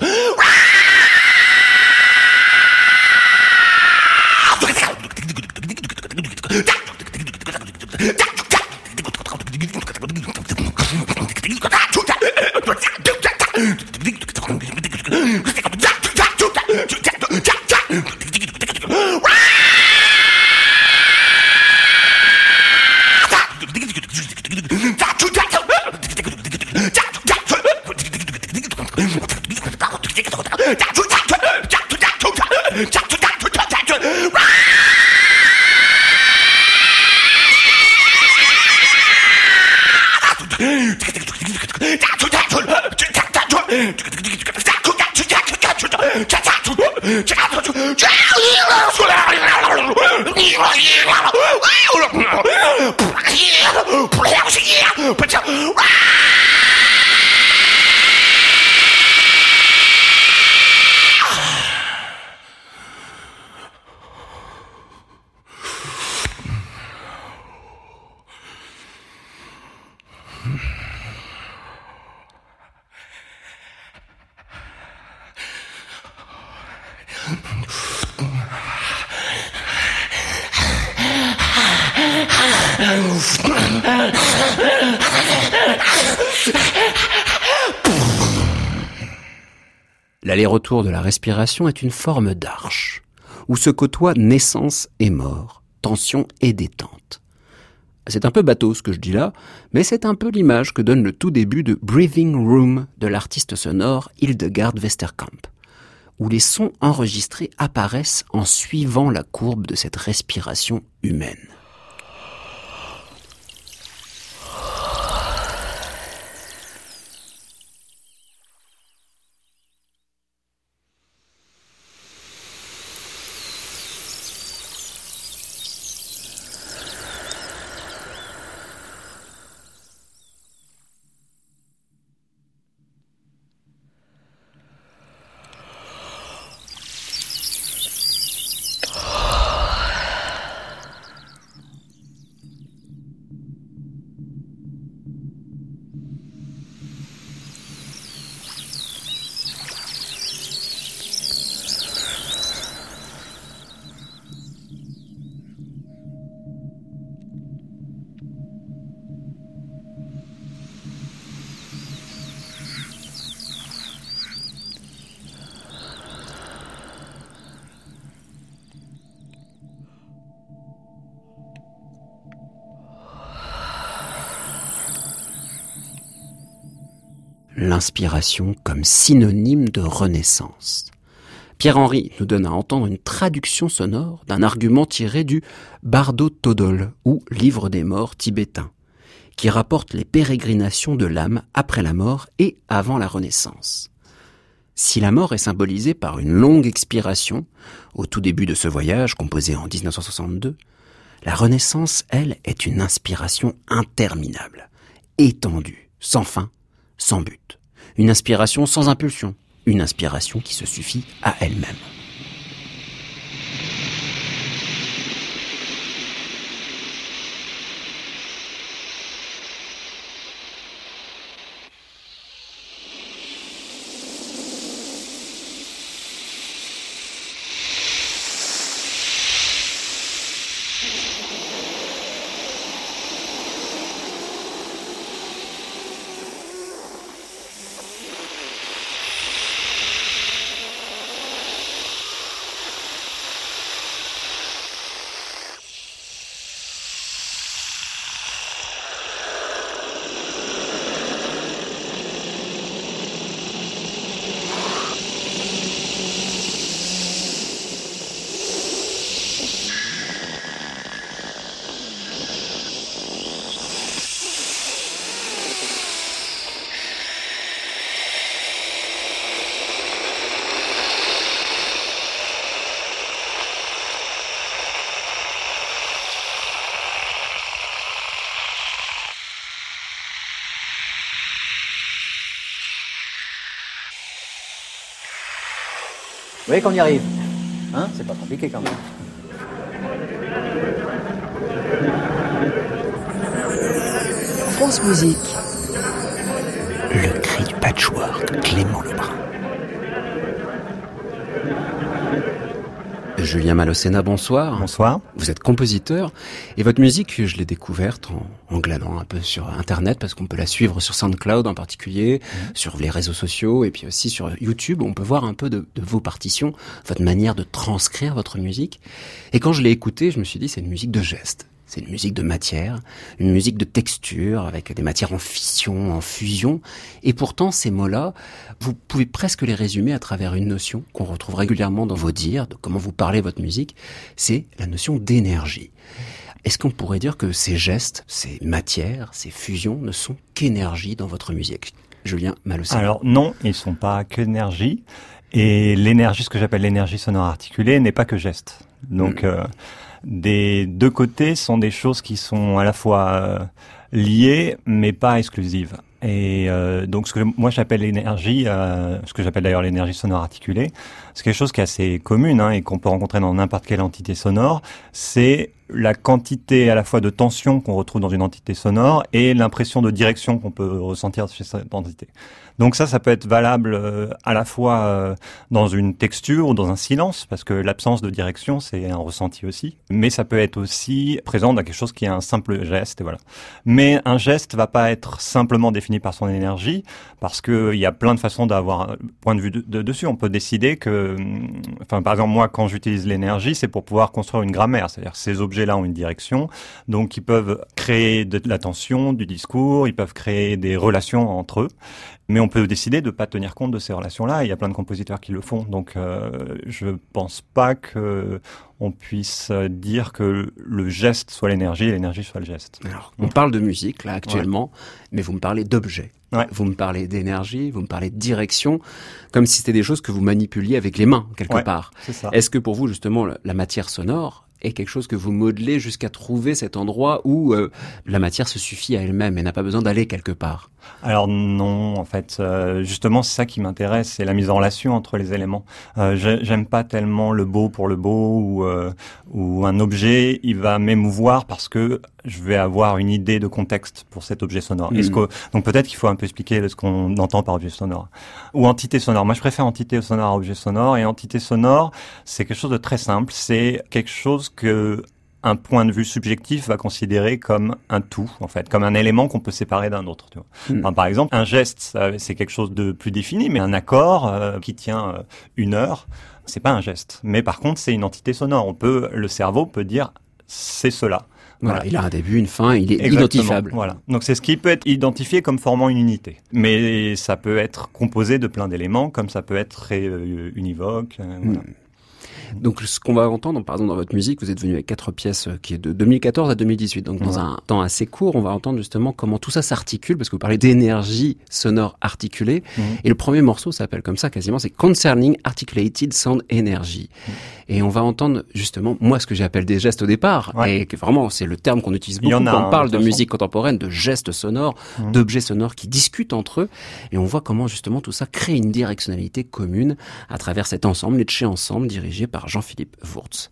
Wow! 0.02 0.85
L'aller-retour 90.56 90.86
de 90.86 90.90
la 90.90 91.02
respiration 91.02 91.68
est 91.68 91.82
une 91.82 91.92
forme 91.92 92.34
d'arche, 92.34 93.04
où 93.50 93.58
se 93.58 93.70
côtoient 93.70 94.14
naissance 94.14 94.88
et 95.00 95.10
mort, 95.10 95.64
tension 95.82 96.30
et 96.40 96.54
détente. 96.54 97.22
C'est 98.08 98.24
un 98.24 98.32
peu 98.32 98.42
bateau 98.42 98.74
ce 98.74 98.82
que 98.82 98.94
je 98.94 99.00
dis 99.00 99.12
là, 99.12 99.34
mais 99.74 99.84
c'est 99.84 100.06
un 100.06 100.16
peu 100.16 100.30
l'image 100.30 100.74
que 100.74 100.82
donne 100.82 101.04
le 101.04 101.12
tout 101.12 101.30
début 101.30 101.64
de 101.64 101.78
Breathing 101.82 102.36
Room 102.36 102.88
de 103.00 103.08
l'artiste 103.08 103.58
sonore 103.58 104.10
Hildegard 104.22 104.76
Westerkamp, 104.82 105.42
où 106.20 106.30
les 106.30 106.40
sons 106.40 106.72
enregistrés 106.80 107.50
apparaissent 107.58 108.24
en 108.30 108.46
suivant 108.46 109.10
la 109.10 109.24
courbe 109.24 109.68
de 109.68 109.76
cette 109.76 109.98
respiration 109.98 110.84
humaine. 111.04 111.50
L'inspiration 177.66 178.56
comme 178.64 178.84
synonyme 178.84 179.70
de 179.70 179.82
renaissance. 179.82 180.86
Pierre-Henri 181.58 182.12
nous 182.20 182.26
donne 182.26 182.46
à 182.46 182.52
entendre 182.52 182.86
une 182.86 182.98
traduction 182.98 183.70
sonore 183.70 184.24
d'un 184.28 184.44
argument 184.44 184.86
tiré 184.86 185.24
du 185.24 185.42
Bardo 185.84 186.30
Todol, 186.30 186.92
ou 187.06 187.24
Livre 187.32 187.70
des 187.70 187.84
morts 187.84 188.16
tibétain, 188.16 188.72
qui 189.36 189.50
rapporte 189.50 189.94
les 189.94 190.06
pérégrinations 190.06 190.96
de 190.96 191.06
l'âme 191.06 191.42
après 191.54 191.82
la 191.82 191.94
mort 191.94 192.28
et 192.40 192.58
avant 192.68 192.98
la 192.98 193.08
renaissance. 193.08 193.90
Si 194.76 195.00
la 195.00 195.12
mort 195.12 195.34
est 195.34 195.38
symbolisée 195.38 195.94
par 195.94 196.20
une 196.20 196.34
longue 196.34 196.68
expiration, 196.68 197.46
au 197.94 198.06
tout 198.06 198.20
début 198.20 198.46
de 198.46 198.54
ce 198.54 198.68
voyage 198.68 199.16
composé 199.16 199.56
en 199.56 199.68
1962, 199.68 200.58
la 201.24 201.34
renaissance, 201.34 202.04
elle, 202.10 202.38
est 202.44 202.66
une 202.66 202.82
inspiration 202.82 203.56
interminable, 203.70 204.70
étendue, 205.18 205.90
sans 206.00 206.24
fin, 206.24 206.50
sans 206.98 207.22
but. 207.22 207.60
Une 207.98 208.10
inspiration 208.10 208.66
sans 208.66 208.90
impulsion. 208.90 209.36
Une 209.66 209.82
inspiration 209.82 210.40
qui 210.40 210.54
se 210.54 210.66
suffit 210.66 211.06
à 211.22 211.36
elle-même. 211.40 211.76
Vous 286.46 286.52
voyez 286.52 286.62
qu'on 286.62 286.72
y 286.74 286.80
arrive 286.80 287.02
Hein 287.74 287.88
C'est 287.98 288.06
pas 288.06 288.14
compliqué 288.14 288.52
quand 288.52 288.62
même. 288.62 288.72
France 294.52 294.84
Musique. 294.84 295.18
Le 296.94 297.20
cri 297.20 297.44
du 297.46 297.56
patchwork, 297.56 298.42
Clément 298.42 298.84
Lebrun. 298.84 299.25
Julien 303.26 303.56
Malocena, 303.56 304.04
bonsoir. 304.04 304.60
Bonsoir. 304.60 305.02
Vous 305.16 305.32
êtes 305.32 305.40
compositeur 305.40 306.14
et 306.58 306.64
votre 306.64 306.80
musique, 306.80 307.26
je 307.26 307.38
l'ai 307.38 307.46
découverte 307.46 308.12
en, 308.12 308.56
en, 308.56 308.60
glanant 308.60 309.00
un 309.00 309.04
peu 309.04 309.20
sur 309.20 309.50
Internet 309.50 309.98
parce 310.00 310.14
qu'on 310.14 310.28
peut 310.28 310.38
la 310.38 310.46
suivre 310.46 310.80
sur 310.80 310.94
SoundCloud 310.94 311.48
en 311.48 311.56
particulier, 311.56 312.22
mmh. 312.22 312.38
sur 312.54 312.78
les 312.78 312.90
réseaux 312.90 313.14
sociaux 313.14 313.66
et 313.66 313.72
puis 313.72 313.88
aussi 313.88 314.12
sur 314.12 314.32
YouTube. 314.42 314.84
On 314.84 314.94
peut 314.94 315.04
voir 315.04 315.26
un 315.26 315.34
peu 315.34 315.50
de, 315.50 315.68
de, 315.76 315.82
vos 315.82 316.00
partitions, 316.00 316.54
votre 316.86 317.02
manière 317.02 317.34
de 317.34 317.44
transcrire 317.44 318.14
votre 318.14 318.38
musique. 318.38 318.80
Et 319.34 319.40
quand 319.40 319.54
je 319.54 319.64
l'ai 319.64 319.72
écoutée, 319.72 320.12
je 320.12 320.20
me 320.20 320.24
suis 320.24 320.40
dit 320.40 320.48
c'est 320.48 320.62
une 320.62 320.70
musique 320.70 320.92
de 320.92 321.02
geste. 321.02 321.48
C'est 321.68 321.82
une 321.82 321.90
musique 321.90 322.14
de 322.14 322.22
matière, 322.22 322.80
une 323.20 323.32
musique 323.32 323.58
de 323.58 323.66
texture, 323.66 324.46
avec 324.46 324.74
des 324.74 324.84
matières 324.84 325.14
en 325.14 325.18
fission, 325.18 325.94
en 325.94 326.02
fusion. 326.02 326.62
Et 327.02 327.14
pourtant, 327.14 327.52
ces 327.52 327.72
mots-là, 327.72 328.14
vous 328.60 328.74
pouvez 328.74 329.06
presque 329.06 329.42
les 329.42 329.56
résumer 329.56 329.94
à 329.94 330.00
travers 330.00 330.36
une 330.36 330.48
notion 330.48 330.84
qu'on 330.94 331.06
retrouve 331.06 331.36
régulièrement 331.36 331.88
dans 331.88 331.96
vos 331.96 332.12
dires, 332.12 332.48
de 332.48 332.56
comment 332.56 332.78
vous 332.78 332.92
parlez 332.92 333.22
votre 333.22 333.42
musique, 333.42 333.76
c'est 334.16 334.46
la 334.60 334.68
notion 334.68 334.98
d'énergie. 334.98 335.72
Est-ce 336.44 336.60
qu'on 336.60 336.70
pourrait 336.70 337.00
dire 337.00 337.18
que 337.18 337.32
ces 337.32 337.58
gestes, 337.58 338.04
ces 338.08 338.38
matières, 338.44 339.10
ces 339.14 339.32
fusions 339.32 339.78
ne 339.78 339.92
sont 339.92 340.16
qu'énergie 340.36 340.96
dans 340.96 341.08
votre 341.08 341.34
musique? 341.34 341.74
Julien 342.04 342.36
Malocé. 342.46 342.76
Alors 342.76 343.00
non, 343.04 343.34
ils 343.44 343.56
sont 343.56 343.74
pas 343.74 344.04
qu'énergie. 344.04 344.84
Et 345.32 345.76
l'énergie, 345.76 346.24
ce 346.24 346.30
que 346.30 346.38
j'appelle 346.38 346.62
l'énergie 346.62 347.00
sonore 347.00 347.26
articulée, 347.26 347.80
n'est 347.80 347.92
pas 347.92 348.06
que 348.06 348.18
geste. 348.18 348.60
Donc... 348.84 349.24
Mm. 349.24 349.28
Euh, 349.28 349.44
des 350.06 350.66
deux 350.68 350.92
côtés 350.92 351.36
sont 351.36 351.58
des 351.58 351.72
choses 351.72 352.02
qui 352.02 352.16
sont 352.16 352.58
à 352.58 352.64
la 352.64 352.74
fois 352.74 353.10
euh, 353.10 353.40
liées 353.92 354.56
mais 354.66 354.94
pas 354.94 355.20
exclusives. 355.20 355.76
Et 356.02 356.46
euh, 356.50 356.86
donc 356.86 357.08
ce 357.08 357.14
que 357.14 357.22
moi 357.38 357.50
j'appelle 357.50 357.82
l'énergie, 357.82 358.44
euh, 358.46 359.00
ce 359.06 359.14
que 359.14 359.24
j'appelle 359.24 359.42
d'ailleurs 359.42 359.64
l'énergie 359.64 359.96
sonore 359.96 360.22
articulée, 360.22 360.72
c'est 361.16 361.24
quelque 361.24 361.36
chose 361.36 361.52
qui 361.52 361.62
est 361.62 361.64
assez 361.64 362.00
commune 362.04 362.40
hein, 362.40 362.52
et 362.52 362.62
qu'on 362.62 362.78
peut 362.78 362.90
rencontrer 362.90 363.20
dans 363.20 363.34
n'importe 363.34 363.66
quelle 363.66 363.82
entité 363.82 364.14
sonore. 364.14 364.62
C'est 364.92 365.52
la 365.70 365.96
quantité 365.96 366.70
à 366.70 366.76
la 366.76 366.84
fois 366.84 367.02
de 367.02 367.10
tension 367.10 367.60
qu'on 367.60 367.74
retrouve 367.74 368.02
dans 368.02 368.10
une 368.10 368.22
entité 368.22 368.54
sonore 368.54 369.04
et 369.14 369.34
l'impression 369.34 369.82
de 369.82 369.90
direction 369.90 370.38
qu'on 370.38 370.52
peut 370.52 370.80
ressentir 370.80 371.28
chez 371.28 371.44
cette 371.44 371.74
entité. 371.74 372.08
Donc 372.60 372.76
ça, 372.76 372.88
ça 372.88 373.00
peut 373.00 373.12
être 373.12 373.28
valable 373.28 373.74
euh, 373.74 374.10
à 374.24 374.34
la 374.34 374.46
fois 374.46 374.80
euh, 374.80 375.16
dans 375.52 375.68
une 375.68 375.96
texture 375.96 376.48
ou 376.48 376.54
dans 376.54 376.70
un 376.70 376.76
silence, 376.76 377.26
parce 377.26 377.44
que 377.44 377.54
l'absence 377.54 378.02
de 378.02 378.10
direction, 378.10 378.60
c'est 378.60 378.90
un 378.90 378.98
ressenti 378.98 379.46
aussi. 379.46 379.78
Mais 379.90 380.10
ça 380.10 380.24
peut 380.24 380.40
être 380.40 380.58
aussi 380.58 381.20
présent 381.26 381.54
dans 381.54 381.64
quelque 381.64 381.76
chose 381.76 381.92
qui 381.92 382.06
est 382.06 382.10
un 382.10 382.22
simple 382.22 382.64
geste, 382.64 383.02
voilà. 383.02 383.18
Mais 383.66 384.00
un 384.06 384.18
geste 384.18 384.56
va 384.56 384.68
pas 384.68 384.92
être 384.92 385.20
simplement 385.20 385.72
défini 385.72 386.00
par 386.00 386.14
son 386.14 386.30
énergie, 386.30 386.84
parce 387.20 387.42
que 387.42 387.74
il 387.74 387.80
y 387.80 387.86
a 387.86 387.92
plein 387.92 388.16
de 388.16 388.20
façons 388.20 388.46
d'avoir 388.48 388.92
un 388.92 388.96
point 389.22 389.36
de 389.36 389.42
vue 389.42 389.52
de, 389.52 389.82
dessus. 389.82 390.08
On 390.08 390.16
peut 390.16 390.30
décider 390.30 390.78
que, 390.78 391.16
hum, 391.18 391.62
enfin, 391.82 392.02
par 392.02 392.14
exemple, 392.14 392.32
moi, 392.32 392.48
quand 392.48 392.68
j'utilise 392.68 393.06
l'énergie, 393.06 393.56
c'est 393.56 393.68
pour 393.68 393.84
pouvoir 393.84 394.12
construire 394.12 394.44
une 394.44 394.52
grammaire, 394.52 394.90
c'est-à-dire 394.90 395.16
ces 395.16 395.42
objets-là 395.42 395.78
ont 395.78 395.86
une 395.86 395.94
direction, 395.94 396.50
donc 396.88 397.18
ils 397.18 397.24
peuvent 397.24 397.64
créer 397.76 398.26
de 398.26 398.42
l'attention, 398.46 399.14
du 399.14 399.26
discours, 399.26 399.88
ils 399.88 399.96
peuvent 399.96 400.14
créer 400.14 400.58
des 400.58 400.78
relations 400.78 401.30
entre 401.38 401.62
eux. 401.62 401.68
Mais 402.28 402.40
peut 402.48 402.68
décider 402.68 403.02
de 403.02 403.12
pas 403.12 403.28
tenir 403.28 403.56
compte 403.56 403.72
de 403.72 403.80
ces 403.80 403.94
relations-là. 403.94 404.44
Il 404.44 404.48
y 404.48 404.52
a 404.52 404.58
plein 404.58 404.70
de 404.70 404.74
compositeurs 404.74 405.20
qui 405.20 405.32
le 405.32 405.42
font. 405.42 405.64
Donc, 405.64 405.96
euh, 405.96 406.58
je 406.66 406.88
pense 407.14 407.42
pas 407.42 407.76
que 407.76 408.42
on 408.80 408.92
puisse 408.92 409.52
dire 409.70 410.12
que 410.12 410.52
le 410.58 410.90
geste 410.90 411.32
soit 411.32 411.50
l'énergie 411.50 411.86
et 411.86 411.92
l'énergie 411.92 412.24
soit 412.24 412.42
le 412.42 412.46
geste. 412.46 412.80
Alors, 412.86 413.14
on 413.20 413.30
parle 413.30 413.52
de 413.52 413.60
musique 413.60 414.04
là 414.04 414.14
actuellement, 414.14 414.72
mais 415.12 415.22
vous 415.22 415.34
me 415.34 415.40
parlez 415.40 415.64
d'objets. 415.64 416.12
Vous 416.52 416.66
me 416.66 416.74
parlez 416.74 417.08
d'énergie, 417.08 417.72
vous 417.72 417.82
me 417.82 417.88
parlez 417.88 418.10
de 418.10 418.18
direction, 418.18 418.80
comme 419.32 419.46
si 419.46 419.58
c'était 419.58 419.74
des 419.74 419.84
choses 419.84 420.02
que 420.02 420.12
vous 420.12 420.22
manipuliez 420.22 420.76
avec 420.76 420.98
les 420.98 421.06
mains 421.06 421.28
quelque 421.38 421.64
part. 421.64 421.92
Est-ce 422.34 422.50
que 422.50 422.58
pour 422.58 422.76
vous 422.76 422.88
justement 422.88 423.26
la 423.26 423.54
matière 423.54 423.90
sonore 423.90 424.45
est 424.66 424.74
quelque 424.74 424.90
chose 424.90 425.08
que 425.08 425.16
vous 425.16 425.32
modelez 425.32 425.80
jusqu'à 425.80 426.10
trouver 426.10 426.56
cet 426.56 426.78
endroit 426.78 427.22
où 427.24 427.54
euh, 427.54 427.72
la 428.06 428.20
matière 428.20 428.48
se 428.48 428.60
suffit 428.60 428.98
à 428.98 429.02
elle-même 429.02 429.38
et 429.38 429.44
n'a 429.44 429.52
pas 429.52 429.64
besoin 429.64 429.82
d'aller 429.82 430.08
quelque 430.08 430.32
part 430.32 430.70
Alors 431.04 431.28
non, 431.28 431.98
en 431.98 432.06
fait, 432.06 432.38
euh, 432.40 432.84
justement, 432.84 433.24
c'est 433.24 433.36
ça 433.36 433.46
qui 433.46 433.62
m'intéresse, 433.62 434.10
c'est 434.10 434.26
la 434.26 434.34
mise 434.34 434.50
en 434.50 434.56
relation 434.56 434.94
entre 434.94 435.18
les 435.18 435.34
éléments. 435.34 435.66
Euh, 435.98 436.16
J'aime 436.16 436.66
pas 436.66 436.84
tellement 436.84 437.32
le 437.32 437.46
beau 437.46 437.70
pour 437.70 437.88
le 437.88 437.96
beau 437.96 438.40
ou, 438.40 438.66
ou 439.32 439.66
un 439.66 439.80
objet, 439.80 440.40
il 440.44 440.58
va 440.58 440.80
m'émouvoir 440.80 441.46
parce 441.46 441.70
que 441.70 442.02
je 442.26 442.42
vais 442.42 442.56
avoir 442.56 442.98
une 442.98 443.10
idée 443.10 443.40
de 443.40 443.48
contexte 443.48 444.06
pour 444.10 444.24
cet 444.24 444.44
objet 444.44 444.62
sonore. 444.62 444.92
Est-ce 444.96 445.12
que, 445.12 445.28
donc 445.54 445.64
peut-être 445.64 445.88
qu'il 445.88 445.98
faut 445.98 446.08
un 446.08 446.16
peu 446.16 446.26
expliquer 446.26 446.68
ce 446.68 446.76
qu'on 446.76 447.16
entend 447.18 447.44
par 447.44 447.56
objet 447.56 447.70
sonore. 447.70 448.10
Ou 448.54 448.68
entité 448.68 449.00
sonore. 449.00 449.26
Moi, 449.26 449.36
je 449.36 449.40
préfère 449.40 449.66
entité 449.66 450.02
sonore 450.02 450.32
à 450.32 450.36
objet 450.36 450.56
sonore. 450.56 450.98
Et 450.98 451.06
entité 451.06 451.40
sonore, 451.40 451.92
c'est 452.24 452.46
quelque 452.46 452.58
chose 452.58 452.72
de 452.72 452.78
très 452.78 452.98
simple. 452.98 453.32
C'est 453.34 453.84
quelque 453.90 454.10
chose 454.10 454.50
que 454.50 455.04
un 455.44 455.56
point 455.56 455.86
de 455.86 455.92
vue 455.92 456.06
subjectif 456.06 456.68
va 456.68 456.76
considérer 456.76 457.38
comme 457.38 457.76
un 457.90 458.02
tout, 458.02 458.32
en 458.40 458.48
fait, 458.48 458.68
comme 458.68 458.84
un 458.84 458.96
élément 458.96 459.28
qu'on 459.28 459.40
peut 459.40 459.52
séparer 459.52 459.92
d'un 459.92 460.08
autre. 460.08 460.26
Tu 460.32 460.40
vois. 460.40 460.92
Hmm. 460.92 460.96
par 460.96 461.06
exemple, 461.06 461.36
un 461.36 461.46
geste, 461.46 461.96
c'est 462.18 462.34
quelque 462.34 462.50
chose 462.50 462.72
de 462.72 462.92
plus 462.92 463.12
défini, 463.12 463.50
mais 463.50 463.60
un 463.60 463.72
accord 463.72 464.28
euh, 464.28 464.60
qui 464.60 464.74
tient 464.74 465.10
euh, 465.10 465.24
une 465.56 465.76
heure, 465.76 466.08
c'est 466.48 466.60
pas 466.60 466.72
un 466.72 466.82
geste. 466.82 467.20
Mais 467.22 467.44
par 467.44 467.60
contre, 467.60 467.80
c'est 467.80 467.94
une 467.94 468.04
entité 468.04 468.34
sonore. 468.34 468.68
On 468.68 468.74
peut, 468.74 469.10
le 469.14 469.28
cerveau 469.28 469.68
peut 469.68 469.84
dire, 469.84 470.14
c'est 470.48 470.92
cela. 470.92 471.28
Voilà, 471.62 471.86
il 471.86 471.96
a 471.96 472.04
un 472.04 472.10
début, 472.10 472.38
une 472.38 472.48
fin, 472.48 472.76
il 472.76 472.92
est 472.92 473.08
identifiable. 473.08 473.72
Voilà. 473.74 473.98
Donc 474.08 474.24
c'est 474.24 474.36
ce 474.36 474.42
qui 474.42 474.58
peut 474.58 474.70
être 474.70 474.86
identifié 474.86 475.42
comme 475.42 475.60
formant 475.60 475.90
une 475.90 475.98
unité. 475.98 476.38
Mais 476.52 477.16
ça 477.16 477.38
peut 477.38 477.58
être 477.58 477.90
composé 477.92 478.40
de 478.40 478.48
plein 478.48 478.68
d'éléments, 478.68 479.10
comme 479.10 479.30
ça 479.30 479.42
peut 479.42 479.56
être 479.56 479.76
très 479.76 480.02
euh, 480.02 480.52
univoque. 480.56 481.18
Euh, 481.20 481.38
voilà. 481.42 481.60
Hmm. 481.60 481.64
Donc 482.56 482.82
ce 482.82 483.00
qu'on 483.00 483.14
va 483.14 483.30
entendre, 483.30 483.64
par 483.64 483.76
exemple 483.76 483.90
dans 483.90 483.96
votre 483.96 484.16
musique, 484.16 484.42
vous 484.42 484.52
êtes 484.52 484.60
venu 484.60 484.74
avec 484.74 484.86
quatre 484.86 485.12
pièces 485.12 485.48
euh, 485.48 485.60
qui 485.62 485.74
est 485.74 485.78
de 485.78 485.94
2014 485.94 486.50
à 486.50 486.56
2018. 486.56 487.02
Donc 487.04 487.22
dans 487.22 487.40
un 487.40 487.58
temps 487.68 487.82
assez 487.82 488.06
court, 488.06 488.36
on 488.36 488.42
va 488.42 488.52
entendre 488.52 488.78
justement 488.78 489.12
comment 489.12 489.38
tout 489.38 489.52
ça 489.52 489.62
s'articule, 489.62 490.18
parce 490.18 490.30
que 490.30 490.36
vous 490.36 490.40
parlez 490.40 490.58
d'énergie 490.58 491.38
sonore 491.50 491.98
articulée. 492.02 492.64
Et 493.04 493.10
le 493.10 493.16
premier 493.16 493.42
morceau 493.42 493.72
s'appelle 493.72 494.02
comme 494.02 494.18
ça 494.18 494.30
quasiment, 494.30 494.60
c'est 494.60 494.70
Concerning 494.70 495.38
Articulated 495.44 496.14
Sound 496.14 496.44
Energy. 496.52 497.10
Et 497.68 497.82
on 497.82 497.90
va 497.90 498.04
entendre 498.04 498.44
justement, 498.54 498.96
moi 499.00 499.20
ce 499.20 499.26
que 499.26 499.34
j'appelle 499.34 499.66
des 499.66 499.80
gestes 499.80 500.04
au 500.04 500.06
départ, 500.06 500.54
et 500.68 500.86
que 500.86 500.96
vraiment 500.96 501.30
c'est 501.30 501.46
le 501.46 501.58
terme 501.58 501.82
qu'on 501.82 501.94
utilise 501.94 502.20
beaucoup 502.22 502.44
quand 502.44 502.68
on 502.68 502.70
parle 502.70 502.92
de 502.92 502.98
musique 502.98 503.30
contemporaine, 503.30 503.78
de 503.78 503.90
gestes 503.90 504.32
sonores, 504.32 504.76
d'objets 505.12 505.42
sonores 505.42 505.76
qui 505.76 505.88
discutent 505.88 506.34
entre 506.34 506.62
eux. 506.62 506.70
Et 507.12 507.18
on 507.18 507.26
voit 507.26 507.42
comment 507.42 507.68
justement 507.68 508.02
tout 508.02 508.12
ça 508.12 508.26
crée 508.26 508.56
une 508.56 508.72
directionnalité 508.72 509.44
commune 509.44 509.96
à 510.30 510.38
travers 510.38 510.68
cet 510.68 510.86
ensemble, 510.86 511.18
les 511.18 511.26
chez 511.28 511.46
ensemble 511.46 511.88
dirigé 511.88 512.28
Jean-Philippe 512.46 512.98
Wurtz. 513.14 513.50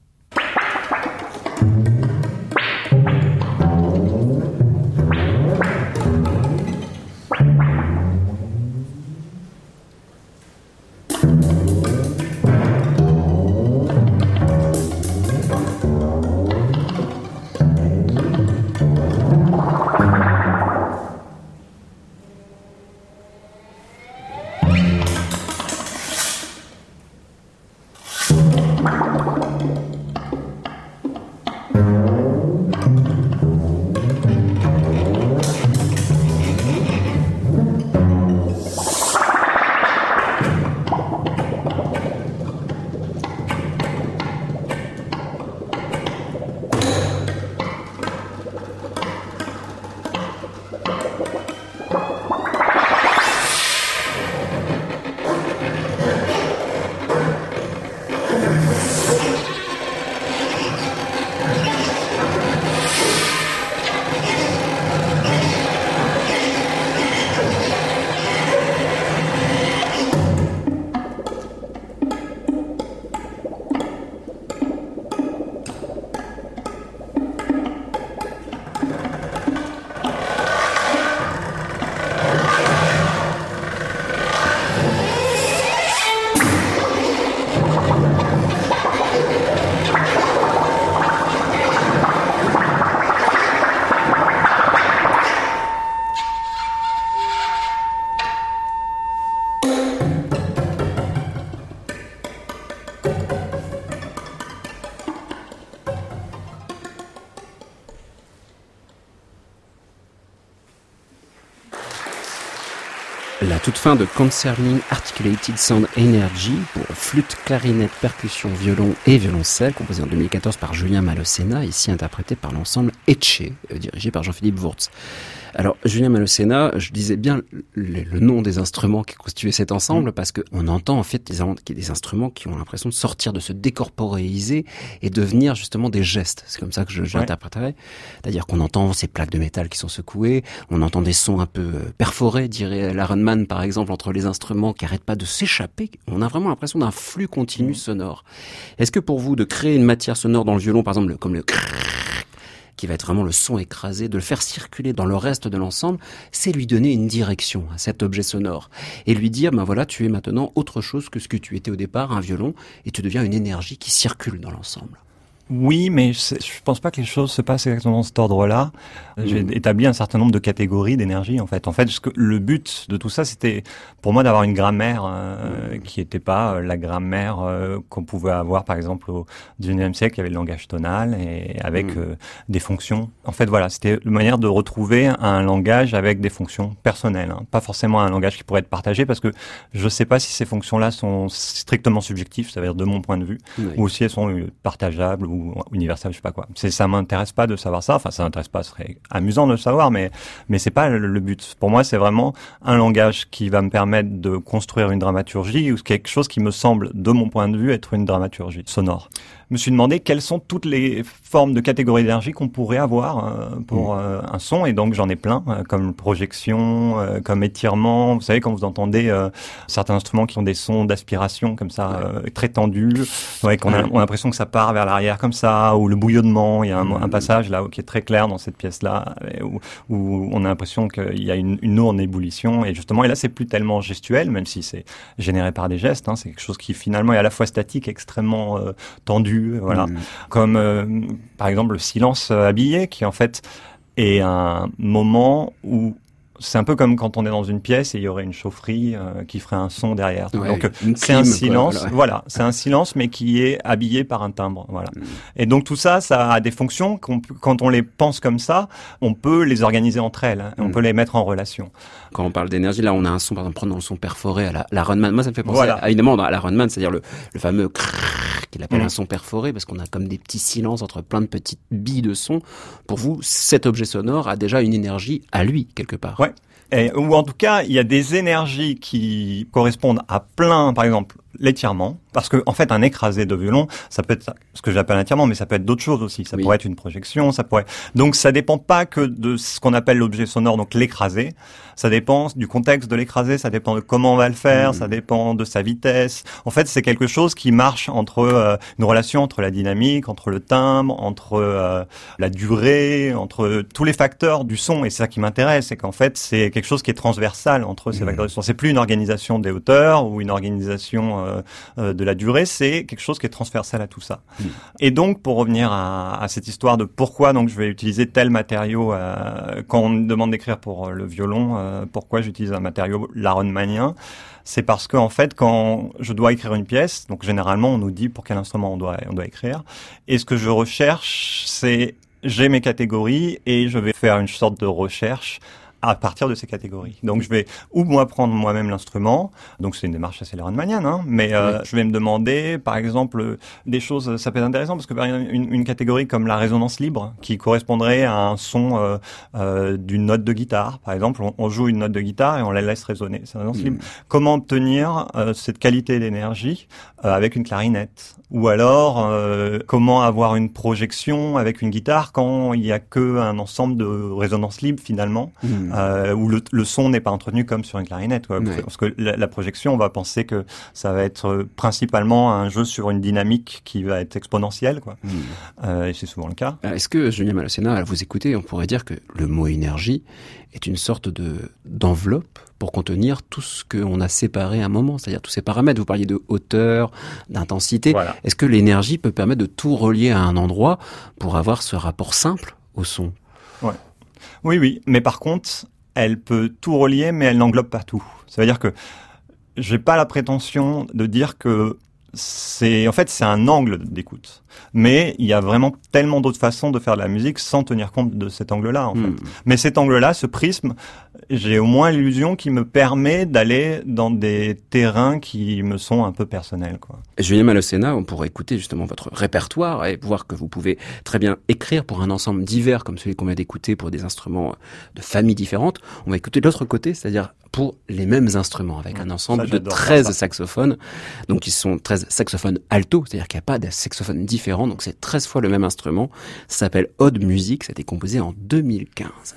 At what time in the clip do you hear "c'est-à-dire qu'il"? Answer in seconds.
433.06-433.38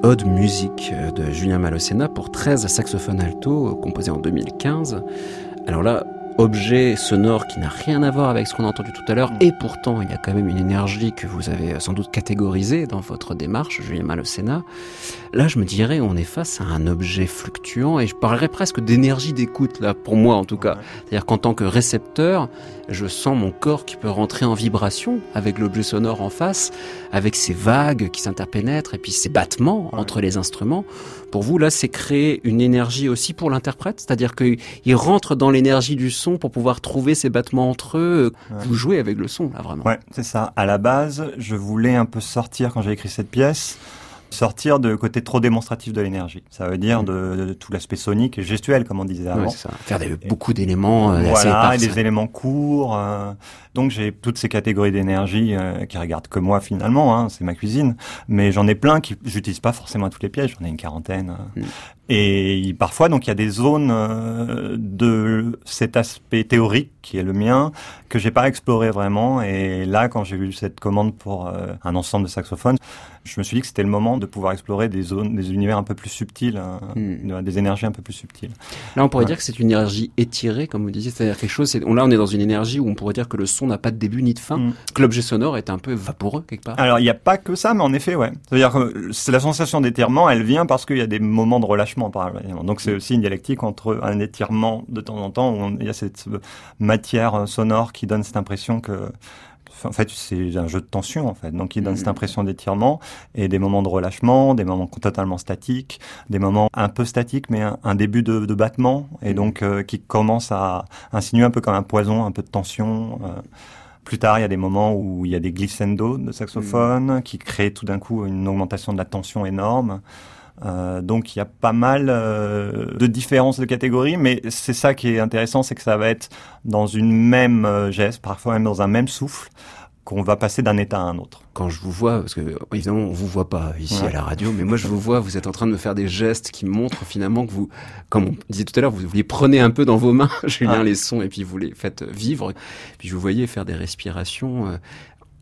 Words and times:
Début 0.00 0.02
de 0.02 0.06
Odd 0.06 0.26
Music 0.26 0.92
euh, 0.92 1.10
de 1.10 1.30
Julien 1.30 1.58
Malocena 1.58 2.08
pour 2.08 2.30
13 2.30 2.66
saxophones 2.66 3.20
alto 3.20 3.76
composés 3.76 4.10
en 4.10 4.18
2015. 4.18 5.02
Alors 5.66 5.82
là, 5.82 6.04
objet 6.38 6.96
sonore 6.96 7.46
qui 7.46 7.60
n'a 7.60 7.68
rien 7.68 8.02
à 8.02 8.10
voir 8.10 8.30
avec 8.30 8.46
ce 8.46 8.54
qu'on 8.54 8.64
a 8.64 8.68
entendu 8.68 8.92
tout 8.92 9.04
à 9.08 9.14
l'heure, 9.14 9.32
et 9.40 9.52
pourtant 9.52 10.00
il 10.02 10.10
y 10.10 10.12
a 10.12 10.16
quand 10.16 10.34
même 10.34 10.48
une 10.48 10.58
énergie 10.58 11.12
que 11.12 11.26
vous 11.26 11.48
avez 11.50 11.78
sans 11.80 11.92
doute 11.92 12.10
catégorisée 12.10 12.86
dans 12.86 13.00
votre 13.00 13.34
démarche, 13.34 13.80
Julien 13.82 14.04
Malocena. 14.04 14.62
Là, 15.32 15.46
je 15.46 15.60
me 15.60 15.64
dirais, 15.64 16.00
on 16.00 16.16
est 16.16 16.24
face 16.24 16.60
à 16.60 16.64
un 16.64 16.88
objet 16.88 17.26
fluctuant, 17.26 18.00
et 18.00 18.08
je 18.08 18.16
parlerais 18.16 18.48
presque 18.48 18.80
d'énergie 18.80 19.32
d'écoute, 19.32 19.78
là, 19.78 19.94
pour 19.94 20.16
moi 20.16 20.34
en 20.34 20.44
tout 20.44 20.56
cas. 20.56 20.78
C'est-à-dire 21.04 21.24
qu'en 21.24 21.38
tant 21.38 21.54
que 21.54 21.62
récepteur, 21.62 22.48
je 22.88 23.06
sens 23.06 23.38
mon 23.38 23.52
corps 23.52 23.84
qui 23.84 23.94
peut 23.94 24.10
rentrer 24.10 24.44
en 24.44 24.54
vibration 24.54 25.20
avec 25.32 25.60
l'objet 25.60 25.84
sonore 25.84 26.20
en 26.20 26.30
face, 26.30 26.72
avec 27.12 27.36
ces 27.36 27.52
vagues 27.52 28.10
qui 28.10 28.22
s'interpénètrent, 28.22 28.94
et 28.94 28.98
puis 28.98 29.12
ces 29.12 29.28
battements 29.28 29.90
entre 29.94 30.20
les 30.20 30.36
instruments. 30.36 30.84
Pour 31.30 31.44
vous, 31.44 31.58
là, 31.58 31.70
c'est 31.70 31.88
créer 31.88 32.40
une 32.42 32.60
énergie 32.60 33.08
aussi 33.08 33.32
pour 33.32 33.50
l'interprète, 33.50 34.00
c'est-à-dire 34.00 34.34
qu'il 34.34 34.96
rentre 34.96 35.36
dans 35.36 35.50
l'énergie 35.50 35.94
du 35.94 36.10
son 36.10 36.38
pour 36.38 36.50
pouvoir 36.50 36.80
trouver 36.80 37.14
ces 37.14 37.30
battements 37.30 37.70
entre 37.70 37.98
eux? 37.98 38.32
Vous 38.50 38.74
jouez 38.74 38.98
avec 38.98 39.16
le 39.16 39.28
son, 39.28 39.52
là, 39.54 39.62
vraiment. 39.62 39.84
Ouais, 39.84 40.00
c'est 40.10 40.24
ça. 40.24 40.52
À 40.56 40.66
la 40.66 40.78
base, 40.78 41.30
je 41.38 41.54
voulais 41.54 41.94
un 41.94 42.04
peu 42.04 42.18
sortir 42.18 42.74
quand 42.74 42.82
j'ai 42.82 42.90
écrit 42.90 43.08
cette 43.08 43.30
pièce 43.30 43.78
sortir 44.30 44.80
de 44.80 44.94
côté 44.94 45.22
trop 45.22 45.40
démonstratif 45.40 45.92
de 45.92 46.00
l'énergie. 46.00 46.42
Ça 46.50 46.68
veut 46.68 46.78
dire 46.78 47.02
de, 47.02 47.46
de 47.48 47.52
tout 47.52 47.72
l'aspect 47.72 47.96
sonique 47.96 48.38
et 48.38 48.42
gestuel, 48.42 48.84
comme 48.84 49.00
on 49.00 49.04
disait 49.04 49.28
avant. 49.28 49.44
Ouais, 49.44 49.50
ça. 49.50 49.70
Faire 49.80 49.98
des, 49.98 50.16
beaucoup 50.28 50.52
d'éléments 50.52 51.12
euh, 51.12 51.22
voilà, 51.22 51.76
des 51.76 51.98
éléments 51.98 52.26
courts. 52.26 52.96
Euh, 52.96 53.32
donc 53.74 53.90
j'ai 53.90 54.12
toutes 54.12 54.38
ces 54.38 54.48
catégories 54.48 54.92
d'énergie 54.92 55.54
euh, 55.54 55.86
qui 55.86 55.98
regardent 55.98 56.28
que 56.28 56.38
moi 56.38 56.60
finalement, 56.60 57.16
hein, 57.16 57.28
c'est 57.28 57.44
ma 57.44 57.54
cuisine. 57.54 57.96
Mais 58.28 58.52
j'en 58.52 58.66
ai 58.66 58.74
plein 58.74 59.00
qui 59.00 59.16
j'utilise 59.24 59.60
pas 59.60 59.72
forcément 59.72 60.06
à 60.06 60.10
toutes 60.10 60.22
les 60.22 60.28
pièces. 60.28 60.52
J'en 60.58 60.66
ai 60.66 60.68
une 60.68 60.76
quarantaine. 60.76 61.36
Mm. 61.56 61.62
Et 62.12 62.74
parfois, 62.76 63.08
donc, 63.08 63.26
il 63.26 63.28
y 63.28 63.30
a 63.30 63.36
des 63.36 63.48
zones 63.48 63.90
euh, 63.92 64.76
de 64.76 65.60
cet 65.64 65.96
aspect 65.96 66.42
théorique 66.42 66.90
qui 67.02 67.18
est 67.18 67.22
le 67.22 67.32
mien 67.32 67.70
que 68.08 68.18
j'ai 68.18 68.32
pas 68.32 68.48
exploré 68.48 68.90
vraiment. 68.90 69.42
Et 69.42 69.84
là, 69.86 70.08
quand 70.08 70.24
j'ai 70.24 70.36
eu 70.36 70.52
cette 70.52 70.80
commande 70.80 71.14
pour 71.14 71.46
euh, 71.46 71.68
un 71.84 71.94
ensemble 71.94 72.26
de 72.26 72.30
saxophones, 72.30 72.78
je 73.24 73.38
me 73.38 73.44
suis 73.44 73.56
dit 73.56 73.60
que 73.60 73.66
c'était 73.66 73.82
le 73.82 73.88
moment 73.88 74.16
de 74.16 74.26
pouvoir 74.26 74.52
explorer 74.52 74.88
des 74.88 75.02
zones, 75.02 75.36
des 75.36 75.52
univers 75.52 75.76
un 75.78 75.82
peu 75.82 75.94
plus 75.94 76.08
subtils, 76.08 76.56
hein, 76.56 76.80
hmm. 76.96 77.42
des 77.42 77.58
énergies 77.58 77.86
un 77.86 77.92
peu 77.92 78.02
plus 78.02 78.14
subtiles. 78.14 78.50
Là, 78.96 79.04
on 79.04 79.08
pourrait 79.08 79.26
dire 79.26 79.36
que 79.36 79.42
c'est 79.42 79.58
une 79.58 79.66
énergie 79.66 80.10
étirée, 80.16 80.66
comme 80.66 80.82
vous 80.82 80.90
disiez, 80.90 81.10
c'est-à-dire 81.10 81.36
quelque 81.36 81.50
chose. 81.50 81.74
Là, 81.74 81.84
on 81.86 82.10
est 82.10 82.16
dans 82.16 82.26
une 82.26 82.40
énergie 82.40 82.80
où 82.80 82.88
on 82.88 82.94
pourrait 82.94 83.12
dire 83.12 83.28
que 83.28 83.36
le 83.36 83.46
son 83.46 83.66
n'a 83.66 83.78
pas 83.78 83.90
de 83.90 83.96
début 83.96 84.22
ni 84.22 84.34
de 84.34 84.38
fin, 84.38 84.56
hmm. 84.56 84.72
que 84.94 85.02
l'objet 85.02 85.22
sonore 85.22 85.56
est 85.58 85.70
un 85.70 85.78
peu 85.78 85.92
vaporeux 85.92 86.42
quelque 86.48 86.64
part. 86.64 86.80
Alors, 86.80 86.98
il 86.98 87.02
n'y 87.02 87.10
a 87.10 87.14
pas 87.14 87.36
que 87.36 87.54
ça, 87.54 87.74
mais 87.74 87.82
en 87.82 87.92
effet, 87.92 88.14
ouais. 88.14 88.32
C'est-à-dire 88.48 88.72
que 88.72 89.10
c'est 89.12 89.32
la 89.32 89.40
sensation 89.40 89.80
d'étirement, 89.80 90.28
elle 90.28 90.42
vient 90.42 90.66
parce 90.66 90.86
qu'il 90.86 90.98
y 90.98 91.02
a 91.02 91.06
des 91.06 91.20
moments 91.20 91.60
de 91.60 91.66
relâchement 91.66 91.99
donc 92.08 92.80
c'est 92.80 92.94
aussi 92.94 93.14
une 93.14 93.20
dialectique 93.20 93.62
entre 93.62 94.00
un 94.02 94.18
étirement 94.20 94.84
de 94.88 95.00
temps 95.00 95.18
en 95.18 95.30
temps 95.30 95.52
où 95.54 95.76
il 95.78 95.86
y 95.86 95.90
a 95.90 95.92
cette 95.92 96.24
matière 96.78 97.46
sonore 97.46 97.92
qui 97.92 98.06
donne 98.06 98.22
cette 98.22 98.36
impression 98.36 98.80
que 98.80 99.12
en 99.84 99.92
fait, 99.92 100.10
c'est 100.10 100.56
un 100.56 100.66
jeu 100.66 100.80
de 100.80 100.86
tension, 100.86 101.28
en 101.28 101.34
fait. 101.34 101.52
Donc, 101.52 101.76
il 101.76 101.82
donne 101.82 101.96
cette 101.96 102.06
mm. 102.06 102.10
impression 102.10 102.44
d'étirement 102.44 103.00
et 103.34 103.48
des 103.48 103.58
moments 103.58 103.82
de 103.82 103.88
relâchement, 103.88 104.54
des 104.54 104.64
moments 104.64 104.86
totalement 104.86 105.38
statiques, 105.38 106.00
des 106.28 106.38
moments 106.38 106.68
un 106.74 106.88
peu 106.88 107.04
statiques, 107.04 107.50
mais 107.50 107.62
un, 107.82 107.94
début 107.94 108.22
de, 108.22 108.54
battement 108.54 109.08
et 109.22 109.32
mm. 109.32 109.34
donc 109.34 109.62
euh, 109.62 109.82
qui 109.82 110.00
commence 110.00 110.52
à 110.52 110.84
insinuer 111.12 111.44
un 111.44 111.50
peu 111.50 111.60
comme 111.60 111.74
un 111.74 111.82
poison, 111.82 112.24
un 112.24 112.32
peu 112.32 112.42
de 112.42 112.48
tension. 112.48 113.20
Euh. 113.24 113.40
Plus 114.04 114.18
tard, 114.18 114.38
il 114.38 114.42
y 114.42 114.44
a 114.44 114.48
des 114.48 114.56
moments 114.56 114.94
où 114.94 115.24
il 115.24 115.32
y 115.32 115.36
a 115.36 115.40
des 115.40 115.52
glissando 115.52 116.18
de 116.18 116.32
saxophone 116.32 117.18
mm. 117.18 117.22
qui 117.22 117.38
créent 117.38 117.72
tout 117.72 117.86
d'un 117.86 117.98
coup 117.98 118.26
une 118.26 118.46
augmentation 118.48 118.92
de 118.92 118.98
la 118.98 119.04
tension 119.04 119.46
énorme. 119.46 120.00
Euh, 120.64 121.00
donc 121.00 121.34
il 121.34 121.38
y 121.38 121.42
a 121.42 121.46
pas 121.46 121.72
mal 121.72 122.06
euh, 122.08 122.86
de 122.96 123.06
différences 123.06 123.58
de 123.58 123.64
catégories, 123.64 124.16
mais 124.16 124.42
c'est 124.48 124.74
ça 124.74 124.94
qui 124.94 125.08
est 125.08 125.18
intéressant, 125.18 125.62
c'est 125.62 125.74
que 125.74 125.82
ça 125.82 125.96
va 125.96 126.08
être 126.08 126.28
dans 126.64 126.86
une 126.86 127.12
même 127.12 127.64
euh, 127.64 127.90
geste, 127.90 128.20
parfois 128.20 128.54
même 128.54 128.64
dans 128.64 128.82
un 128.82 128.86
même 128.86 129.08
souffle, 129.08 129.48
qu'on 130.04 130.22
va 130.22 130.36
passer 130.36 130.62
d'un 130.62 130.76
état 130.76 130.98
à 130.98 131.02
un 131.02 131.18
autre. 131.18 131.42
Quand 131.54 131.68
je 131.68 131.80
vous 131.80 131.90
vois, 131.90 132.20
parce 132.20 132.34
que 132.34 132.58
évidemment 132.74 133.00
on 133.00 133.12
vous 133.12 133.26
voit 133.26 133.48
pas 133.48 133.72
ici 133.78 134.04
à 134.04 134.10
la 134.10 134.22
radio, 134.22 134.52
mais 134.52 134.64
moi 134.64 134.76
je 134.76 134.86
vous 134.86 134.98
vois, 134.98 135.20
vous 135.20 135.36
êtes 135.36 135.46
en 135.46 135.52
train 135.52 135.66
de 135.66 135.72
me 135.72 135.76
faire 135.76 135.94
des 135.94 136.08
gestes 136.08 136.50
qui 136.50 136.66
montrent 136.66 137.04
finalement 137.04 137.46
que 137.46 137.52
vous, 137.52 137.68
comme 138.08 138.26
on 138.26 138.34
disait 138.50 138.64
tout 138.64 138.78
à 138.78 138.82
l'heure, 138.82 138.90
vous, 138.90 139.06
vous 139.06 139.14
les 139.14 139.24
prenez 139.24 139.60
un 139.60 139.70
peu 139.70 139.84
dans 139.84 139.96
vos 139.96 140.12
mains, 140.12 140.30
Julien, 140.44 140.82
les 140.82 140.94
sons, 140.94 141.22
et 141.22 141.28
puis 141.28 141.42
vous 141.42 141.58
les 141.58 141.74
faites 141.74 142.02
vivre. 142.02 142.52
Puis 142.98 143.08
je 143.08 143.14
vous 143.14 143.20
voyais 143.20 143.46
faire 143.46 143.64
des 143.64 143.74
respirations 143.74 144.78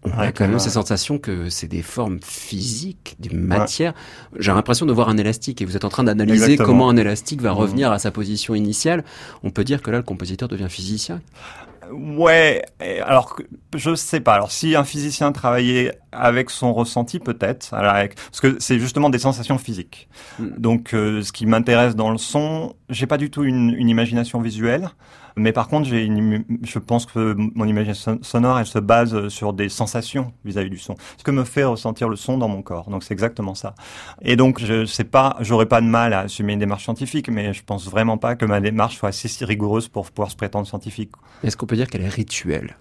on 0.05 0.11
a 0.11 0.33
quand 0.33 0.47
même 0.47 0.59
cette 0.59 0.73
sensation 0.73 1.19
que 1.19 1.51
c'est 1.51 1.67
des 1.67 1.83
formes 1.83 2.21
physiques, 2.23 3.17
des 3.19 3.31
matières. 3.31 3.95
J'ai 4.39 4.53
l'impression 4.53 4.87
de 4.87 4.93
voir 4.93 5.09
un 5.09 5.17
élastique 5.17 5.61
et 5.61 5.65
vous 5.65 5.77
êtes 5.77 5.85
en 5.85 5.89
train 5.89 6.05
d'analyser 6.05 6.57
comment 6.57 6.89
un 6.89 6.97
élastique 6.97 7.43
va 7.43 7.53
mmh. 7.53 7.57
revenir 7.57 7.93
à 7.93 7.99
sa 7.99 8.11
position 8.11 8.55
initiale. 8.55 9.05
On 9.43 9.51
peut 9.51 9.65
dire 9.65 9.83
que 9.83 9.91
là, 9.91 9.99
le 9.99 10.05
compositeur 10.05 10.49
devient 10.49 10.69
physicien. 10.69 11.21
Ouais, 11.93 12.63
alors 13.05 13.37
je 13.75 13.95
sais 13.95 14.21
pas. 14.21 14.35
Alors 14.35 14.51
si 14.51 14.77
un 14.77 14.85
physicien 14.85 15.33
travaillait 15.33 15.99
avec 16.13 16.51
son 16.51 16.73
ressenti, 16.73 17.19
peut-être, 17.19 17.71
parce 17.71 18.41
que 18.41 18.57
c'est 18.59 18.79
justement 18.79 19.11
des 19.11 19.19
sensations 19.19 19.59
physiques. 19.59 20.09
Mmh. 20.39 20.47
Donc, 20.59 20.95
euh, 20.95 21.23
ce 21.23 21.33
qui 21.33 21.47
m'intéresse 21.47 21.97
dans 21.97 22.11
le 22.11 22.19
son, 22.19 22.75
j'ai 22.89 23.07
pas 23.07 23.19
du 23.19 23.31
tout 23.31 23.45
une, 23.45 23.71
une 23.71 23.89
imagination 23.89 24.41
visuelle. 24.41 24.89
Mais 25.39 25.53
par 25.53 25.69
contre, 25.69 25.89
j'ai 25.89 26.09
je 26.63 26.79
pense 26.79 27.07
que 27.07 27.37
mon 27.37 27.65
imagination 27.65 28.19
sonore, 28.23 28.59
elle 28.59 28.67
se 28.67 28.79
base 28.79 29.29
sur 29.29 29.53
des 29.53 29.69
sensations 29.69 30.33
vis-à-vis 30.45 30.71
du 30.71 30.79
son. 30.79 30.97
Ce 31.17 31.23
que 31.23 31.31
me 31.31 31.45
fait 31.45 31.65
ressentir 31.65 32.09
le 32.09 32.17
son 32.17 32.39
dans 32.39 32.49
mon 32.49 32.61
corps. 32.63 32.91
Donc 32.91 33.05
c'est 33.05 33.15
exactement 33.15 33.55
ça. 33.55 33.75
Et 34.23 34.35
donc 34.35 34.59
je 34.61 34.85
sais 34.85 35.05
pas, 35.05 35.37
j'aurais 35.41 35.67
pas 35.67 35.81
de 35.81 35.87
mal 35.87 36.13
à 36.13 36.21
assumer 36.21 36.55
une 36.55 36.59
démarche 36.59 36.85
scientifique, 36.85 37.29
mais 37.29 37.53
je 37.53 37.63
pense 37.63 37.89
vraiment 37.89 38.19
pas 38.19 38.35
que 38.35 38.45
ma 38.47 38.61
démarche 38.61 38.97
soit 38.97 39.11
assez 39.11 39.45
rigoureuse 39.45 39.89
pour 39.89 40.11
pouvoir 40.11 40.31
se 40.31 40.37
prétendre 40.37 40.67
scientifique. 40.67 41.13
Est-ce 41.45 41.57
qu'on 41.57 41.67
peut 41.67 41.77
dire 41.79 41.89
qu'elle 41.89 42.03
est 42.03 42.09
rituelle 42.09 42.77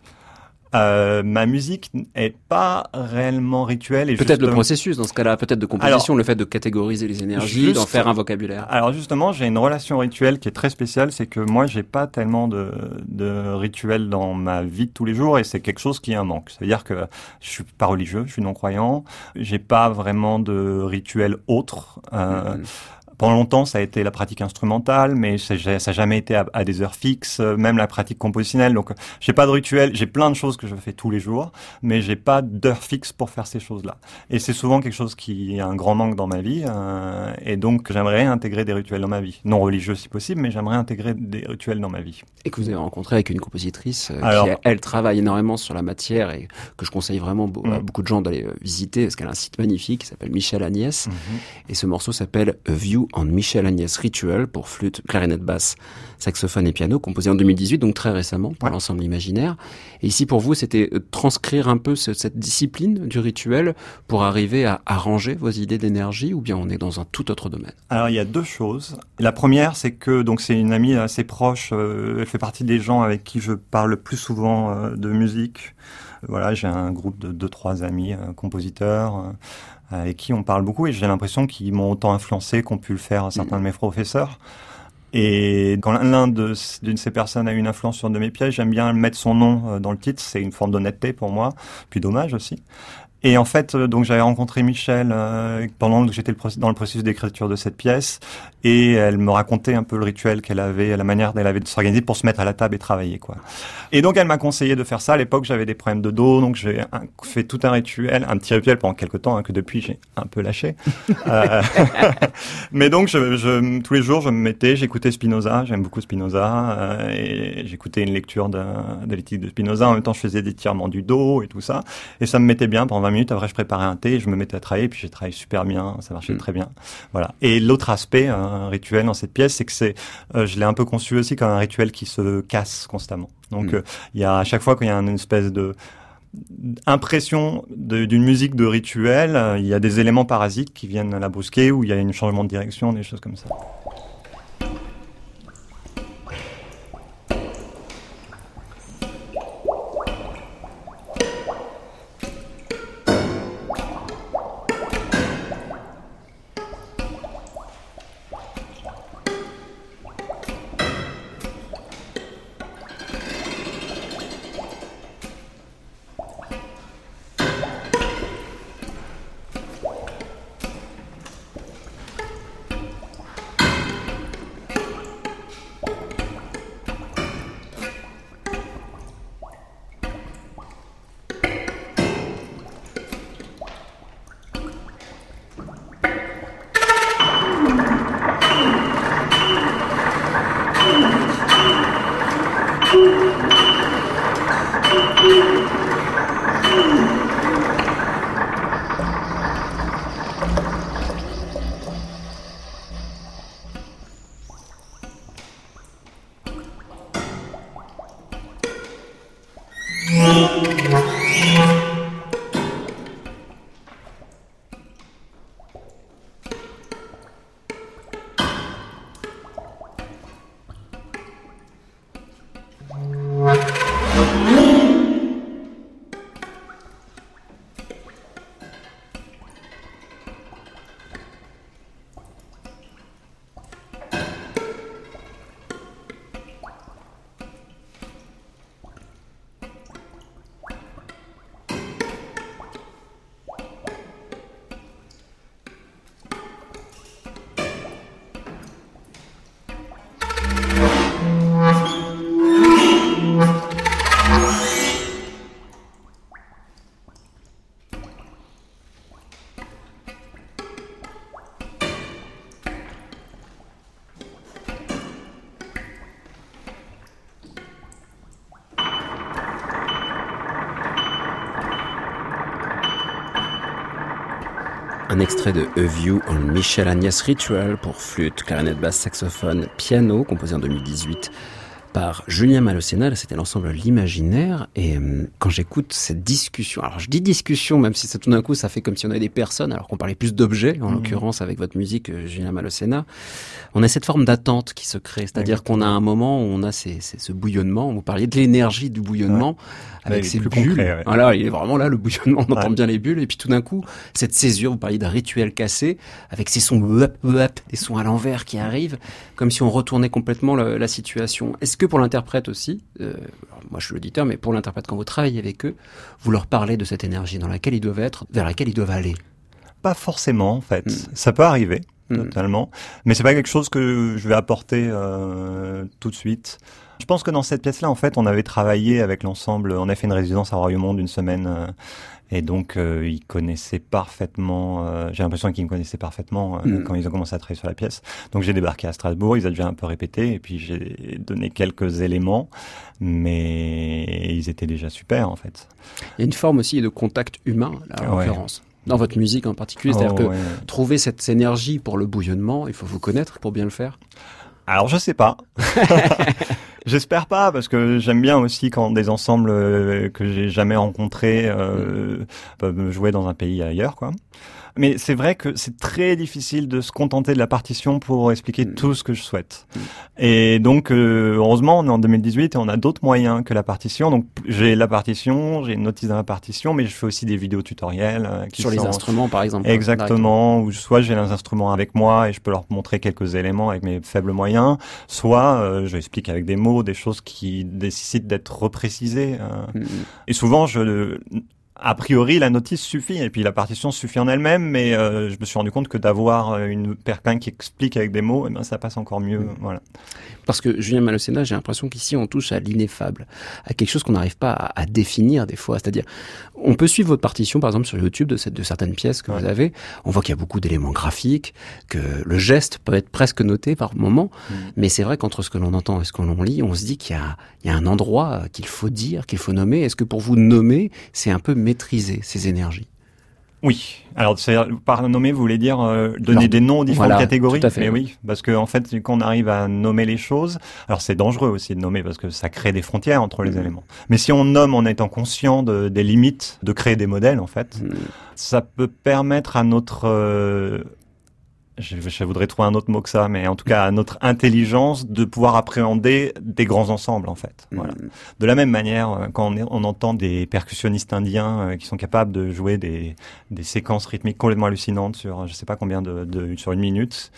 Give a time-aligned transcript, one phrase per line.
[0.75, 4.15] euh, ma musique est pas réellement rituelle.
[4.17, 7.73] Peut-être le processus dans ce cas-là, peut-être de composition, le fait de catégoriser les énergies,
[7.73, 8.65] d'en faire un vocabulaire.
[8.69, 12.07] Alors justement, j'ai une relation rituelle qui est très spéciale, c'est que moi, j'ai pas
[12.07, 12.71] tellement de,
[13.07, 16.15] de rituels dans ma vie de tous les jours, et c'est quelque chose qui est
[16.15, 16.49] un manque.
[16.49, 17.05] C'est-à-dire que
[17.39, 19.03] je suis pas religieux, je suis non croyant,
[19.35, 22.01] j'ai pas vraiment de rituel autre.
[22.13, 22.65] Euh, mm-hmm.
[23.17, 26.81] Pendant longtemps, ça a été la pratique instrumentale, mais ça n'a jamais été à, des
[26.81, 28.73] heures fixes, euh, même la pratique compositionnelle.
[28.73, 29.95] Donc, j'ai pas de rituel.
[29.95, 31.51] J'ai plein de choses que je fais tous les jours,
[31.81, 33.97] mais j'ai pas d'heure fixe pour faire ces choses-là.
[34.29, 36.63] Et c'est souvent quelque chose qui a un grand manque dans ma vie.
[36.67, 39.41] Euh, et donc, j'aimerais intégrer des rituels dans ma vie.
[39.45, 42.21] Non religieux si possible, mais j'aimerais intégrer des rituels dans ma vie.
[42.45, 45.81] Et que vous avez rencontré avec une compositrice euh, qui, elle, travaille énormément sur la
[45.81, 46.47] matière et
[46.77, 47.81] que je conseille vraiment à mm.
[47.81, 51.07] beaucoup de gens d'aller visiter parce qu'elle a un site magnifique qui s'appelle Michel Agnès.
[51.07, 51.69] Mm-hmm.
[51.69, 55.75] Et ce morceau s'appelle A En Michel Agnès Rituel pour flûte, clarinette basse,
[56.19, 59.55] saxophone et piano, composé en 2018, donc très récemment pour l'ensemble imaginaire.
[60.01, 63.75] Et ici pour vous, c'était euh, transcrire un peu cette discipline du rituel
[64.07, 67.49] pour arriver à arranger vos idées d'énergie, ou bien on est dans un tout autre
[67.49, 67.73] domaine?
[67.89, 68.97] Alors il y a deux choses.
[69.19, 71.69] La première, c'est que donc c'est une amie assez proche.
[71.73, 75.09] Euh, elle fait partie des gens avec qui je parle le plus souvent euh, de
[75.09, 75.75] musique.
[76.27, 79.35] Voilà, j'ai un groupe de deux trois amis compositeurs
[79.89, 82.97] avec qui on parle beaucoup et j'ai l'impression qu'ils m'ont autant influencé qu'ont pu le
[82.97, 84.39] faire certains de mes professeurs.
[85.13, 88.91] Et quand l'un de ces personnes a une influence sur de mes pièces, j'aime bien
[88.93, 90.21] mettre son nom euh, dans le titre.
[90.21, 91.53] C'est une forme d'honnêteté pour moi,
[91.89, 92.61] puis dommage aussi.
[93.23, 97.03] Et en fait, euh, donc j'avais rencontré Michel euh, pendant que j'étais dans le processus
[97.03, 98.19] d'écriture de cette pièce,
[98.63, 101.59] et elle me racontait un peu le rituel qu'elle avait, la manière dont elle avait
[101.59, 103.37] de s'organiser pour se mettre à la table et travailler, quoi.
[103.91, 105.13] Et donc elle m'a conseillé de faire ça.
[105.13, 106.81] À l'époque, j'avais des problèmes de dos, donc j'ai
[107.23, 110.25] fait tout un rituel, un petit rituel pendant quelques temps hein, que depuis j'ai un
[110.27, 110.75] peu lâché.
[111.27, 111.61] Euh,
[112.71, 116.77] mais donc je, je- tous les jours, je me mettais, j'écoutais Spinoza, j'aime beaucoup Spinoza,
[116.79, 118.61] euh, et j'écoutais une lecture de,
[119.05, 119.89] de l'éthique de Spinoza.
[119.89, 121.81] En même temps, je faisais des tirements du dos et tout ça,
[122.21, 123.31] et ça me mettait bien pendant 20 minutes.
[123.31, 125.97] Après, je préparais un thé, je me mettais à travailler, puis j'ai travaillé super bien,
[126.01, 126.37] ça marchait Mm.
[126.37, 126.69] très bien.
[127.13, 127.33] Voilà.
[127.41, 128.29] Et l'autre aspect,
[128.69, 129.95] rituel dans cette pièce, c'est que c'est,
[130.35, 133.29] euh, je l'ai un peu conçu aussi comme un rituel qui se casse constamment.
[133.51, 133.75] Donc, Mm.
[133.75, 133.81] euh,
[134.13, 135.73] il y a à chaque fois qu'il y a une espèce de
[136.85, 141.29] impression d'une musique de rituel, euh, il y a des éléments parasites qui viennent la
[141.29, 143.45] brusquer ou il y a un changement de direction, des choses comme ça.
[275.17, 280.23] Un extrait de A View on Michel Agnès Ritual pour flûte, clarinette basse, saxophone, piano,
[280.23, 281.31] composé en 2018
[281.93, 287.21] par Julien Malocena, c'était l'ensemble L'Imaginaire, et euh, quand j'écoute cette discussion, alors je dis
[287.21, 289.87] discussion, même si tout d'un coup ça fait comme si on avait des personnes, alors
[289.87, 290.93] qu'on parlait plus d'objets, en Mhm.
[290.95, 293.05] l'occurrence avec votre musique, euh, Julien Malocena,
[293.77, 296.63] on a cette forme d'attente qui se crée, c'est-à-dire qu'on a un moment où on
[296.63, 299.55] a ces, ces- ce bouillonnement, vous parliez de l'énergie du bouillonnement,
[300.03, 301.03] avec ces bulles, concret, ouais.
[301.05, 302.75] voilà, il est vraiment là le bouillonnement, on entend Ouais.
[302.75, 305.97] bien les bulles, et puis tout d'un coup, cette césure, vous parliez d'un rituel cassé,
[306.29, 308.97] avec ces sons wap, wap, des sons à l'envers qui arrivent,
[309.35, 311.53] comme si on retournait complètement la situation.
[311.61, 313.13] Est-ce que pour l'interprète aussi, euh,
[313.69, 315.75] moi je suis l'auditeur, mais pour l'interprète, quand vous travaillez avec eux,
[316.21, 318.91] vous leur parlez de cette énergie dans laquelle ils doivent être, vers laquelle ils doivent
[318.91, 319.13] aller?
[319.83, 320.85] Pas forcément, en fait.
[320.87, 320.95] Mm.
[321.13, 322.15] Ça peut arriver, Mm.
[322.17, 322.69] totalement.
[323.05, 326.57] Mais c'est pas quelque chose que je vais apporter euh, tout de suite.
[326.99, 329.73] Je pense que dans cette pièce-là, en fait, on avait travaillé avec l'ensemble.
[329.73, 331.45] On a fait une résidence à Royaumont d'une semaine.
[331.47, 331.67] euh,
[332.29, 334.85] et donc, euh, ils connaissaient parfaitement.
[334.85, 336.83] euh, J'ai l'impression qu'ils me connaissaient parfaitement euh, Mm.
[336.83, 338.01] quand ils ont commencé à travailler sur la pièce.
[338.33, 339.37] Donc, j'ai débarqué à Strasbourg.
[339.37, 340.33] Ils avaient déjà un peu répété.
[340.33, 342.49] Et puis, j'ai donné quelques éléments.
[342.99, 345.67] Mais ils étaient déjà super, en fait.
[346.17, 348.25] Il y a une forme aussi de contact humain, là, en Ouais.
[348.27, 348.63] l'occurrence.
[348.87, 350.37] Dans votre musique en particulier, c'est-à-dire Oh, que ouais.
[350.65, 353.99] trouver cette énergie pour le bouillonnement, il faut vous connaître pour bien le faire.
[354.65, 355.37] Alors je sais pas.
[356.85, 361.43] J'espère pas parce que j'aime bien aussi quand des ensembles euh, que j'ai jamais rencontrés
[361.47, 362.19] euh,
[362.59, 364.11] peuvent me jouer dans un pays ailleurs quoi.
[364.77, 368.65] Mais c'est vrai que c'est très difficile de se contenter de la partition pour expliquer
[368.65, 368.75] Mm.
[368.75, 369.67] tout ce que je souhaite.
[370.17, 373.63] Et donc euh, heureusement on est en 2018 et on a d'autres moyens que la
[373.63, 374.09] partition.
[374.11, 377.37] Donc j'ai la partition, j'ai une notice dans la partition, mais je fais aussi des
[377.37, 379.69] vidéos tutoriels euh, qui Sur les instruments, par exemple.
[379.69, 383.69] Exactement, ou soit j'ai les instruments avec moi et je peux leur montrer quelques éléments
[383.69, 388.27] avec mes faibles moyens, soit euh, je explique avec des mots des choses qui nécessitent
[388.27, 389.37] d'être reprécisées.
[389.39, 389.79] euh.
[389.79, 389.85] Mm, mm.
[390.27, 391.19] Et souvent, je,
[391.79, 395.37] a priori, la notice suffit et puis la partition suffit en elle-même, mais euh, je
[395.39, 398.53] me suis rendu compte que d'avoir euh, une perquin qui explique avec des mots, eh
[398.53, 399.47] ben, ça passe encore mieux.
[399.59, 399.81] Voilà.
[400.45, 403.27] Parce que Julien Malocena, j'ai l'impression qu'ici on touche à l'ineffable,
[403.65, 405.77] à quelque chose qu'on n'arrive pas à, à, définir des fois.
[405.77, 406.05] C'est-à-dire,
[406.55, 409.31] on peut suivre votre partition, par exemple, sur YouTube de, cette, de certaines pièces que
[409.31, 409.41] Ouais.
[409.41, 409.73] vous avez.
[410.05, 411.53] On voit qu'il y a beaucoup d'éléments graphiques,
[411.89, 414.31] que le geste peut être presque noté par moment.
[414.49, 414.53] Mm.
[414.77, 416.85] Mais c'est vrai qu'entre ce que l'on entend et ce que l'on lit, on se
[416.85, 417.19] dit qu'il y
[417.67, 419.81] y a un endroit qu'il faut dire, qu'il faut nommer.
[419.81, 422.87] Est-ce que pour vous nommer, c'est un peu maîtriser ces énergies
[423.63, 424.03] Oui.
[424.15, 424.35] Alors,
[424.85, 427.69] par nommer, vous voulez dire euh, donner des noms aux différentes voilà, catégories tout à
[427.69, 428.03] fait, Mais oui.
[428.07, 430.57] oui, parce que en fait, quand on arrive à nommer les choses,
[430.87, 433.59] alors c'est dangereux aussi de nommer parce que ça crée des frontières entre les Mhm.
[433.59, 433.83] éléments.
[434.09, 437.47] Mais si on nomme en étant conscient de- des limites, de créer des modèles, en
[437.47, 437.89] fait, Mm.
[438.35, 440.83] ça peut permettre à notre euh,
[441.77, 444.17] je, je voudrais trouver un autre mot que ça, mais en tout cas à notre
[444.21, 447.67] intelligence de pouvoir appréhender des grands ensembles en fait.
[447.71, 447.93] Voilà.
[447.93, 448.09] Mm.
[448.39, 451.85] De la même manière, euh, quand on, est- on entend des percussionnistes indiens euh, qui
[451.85, 453.15] sont capables de jouer des,
[453.51, 457.31] des séquences rythmiques complètement hallucinantes sur je sais pas combien de, de sur une minute,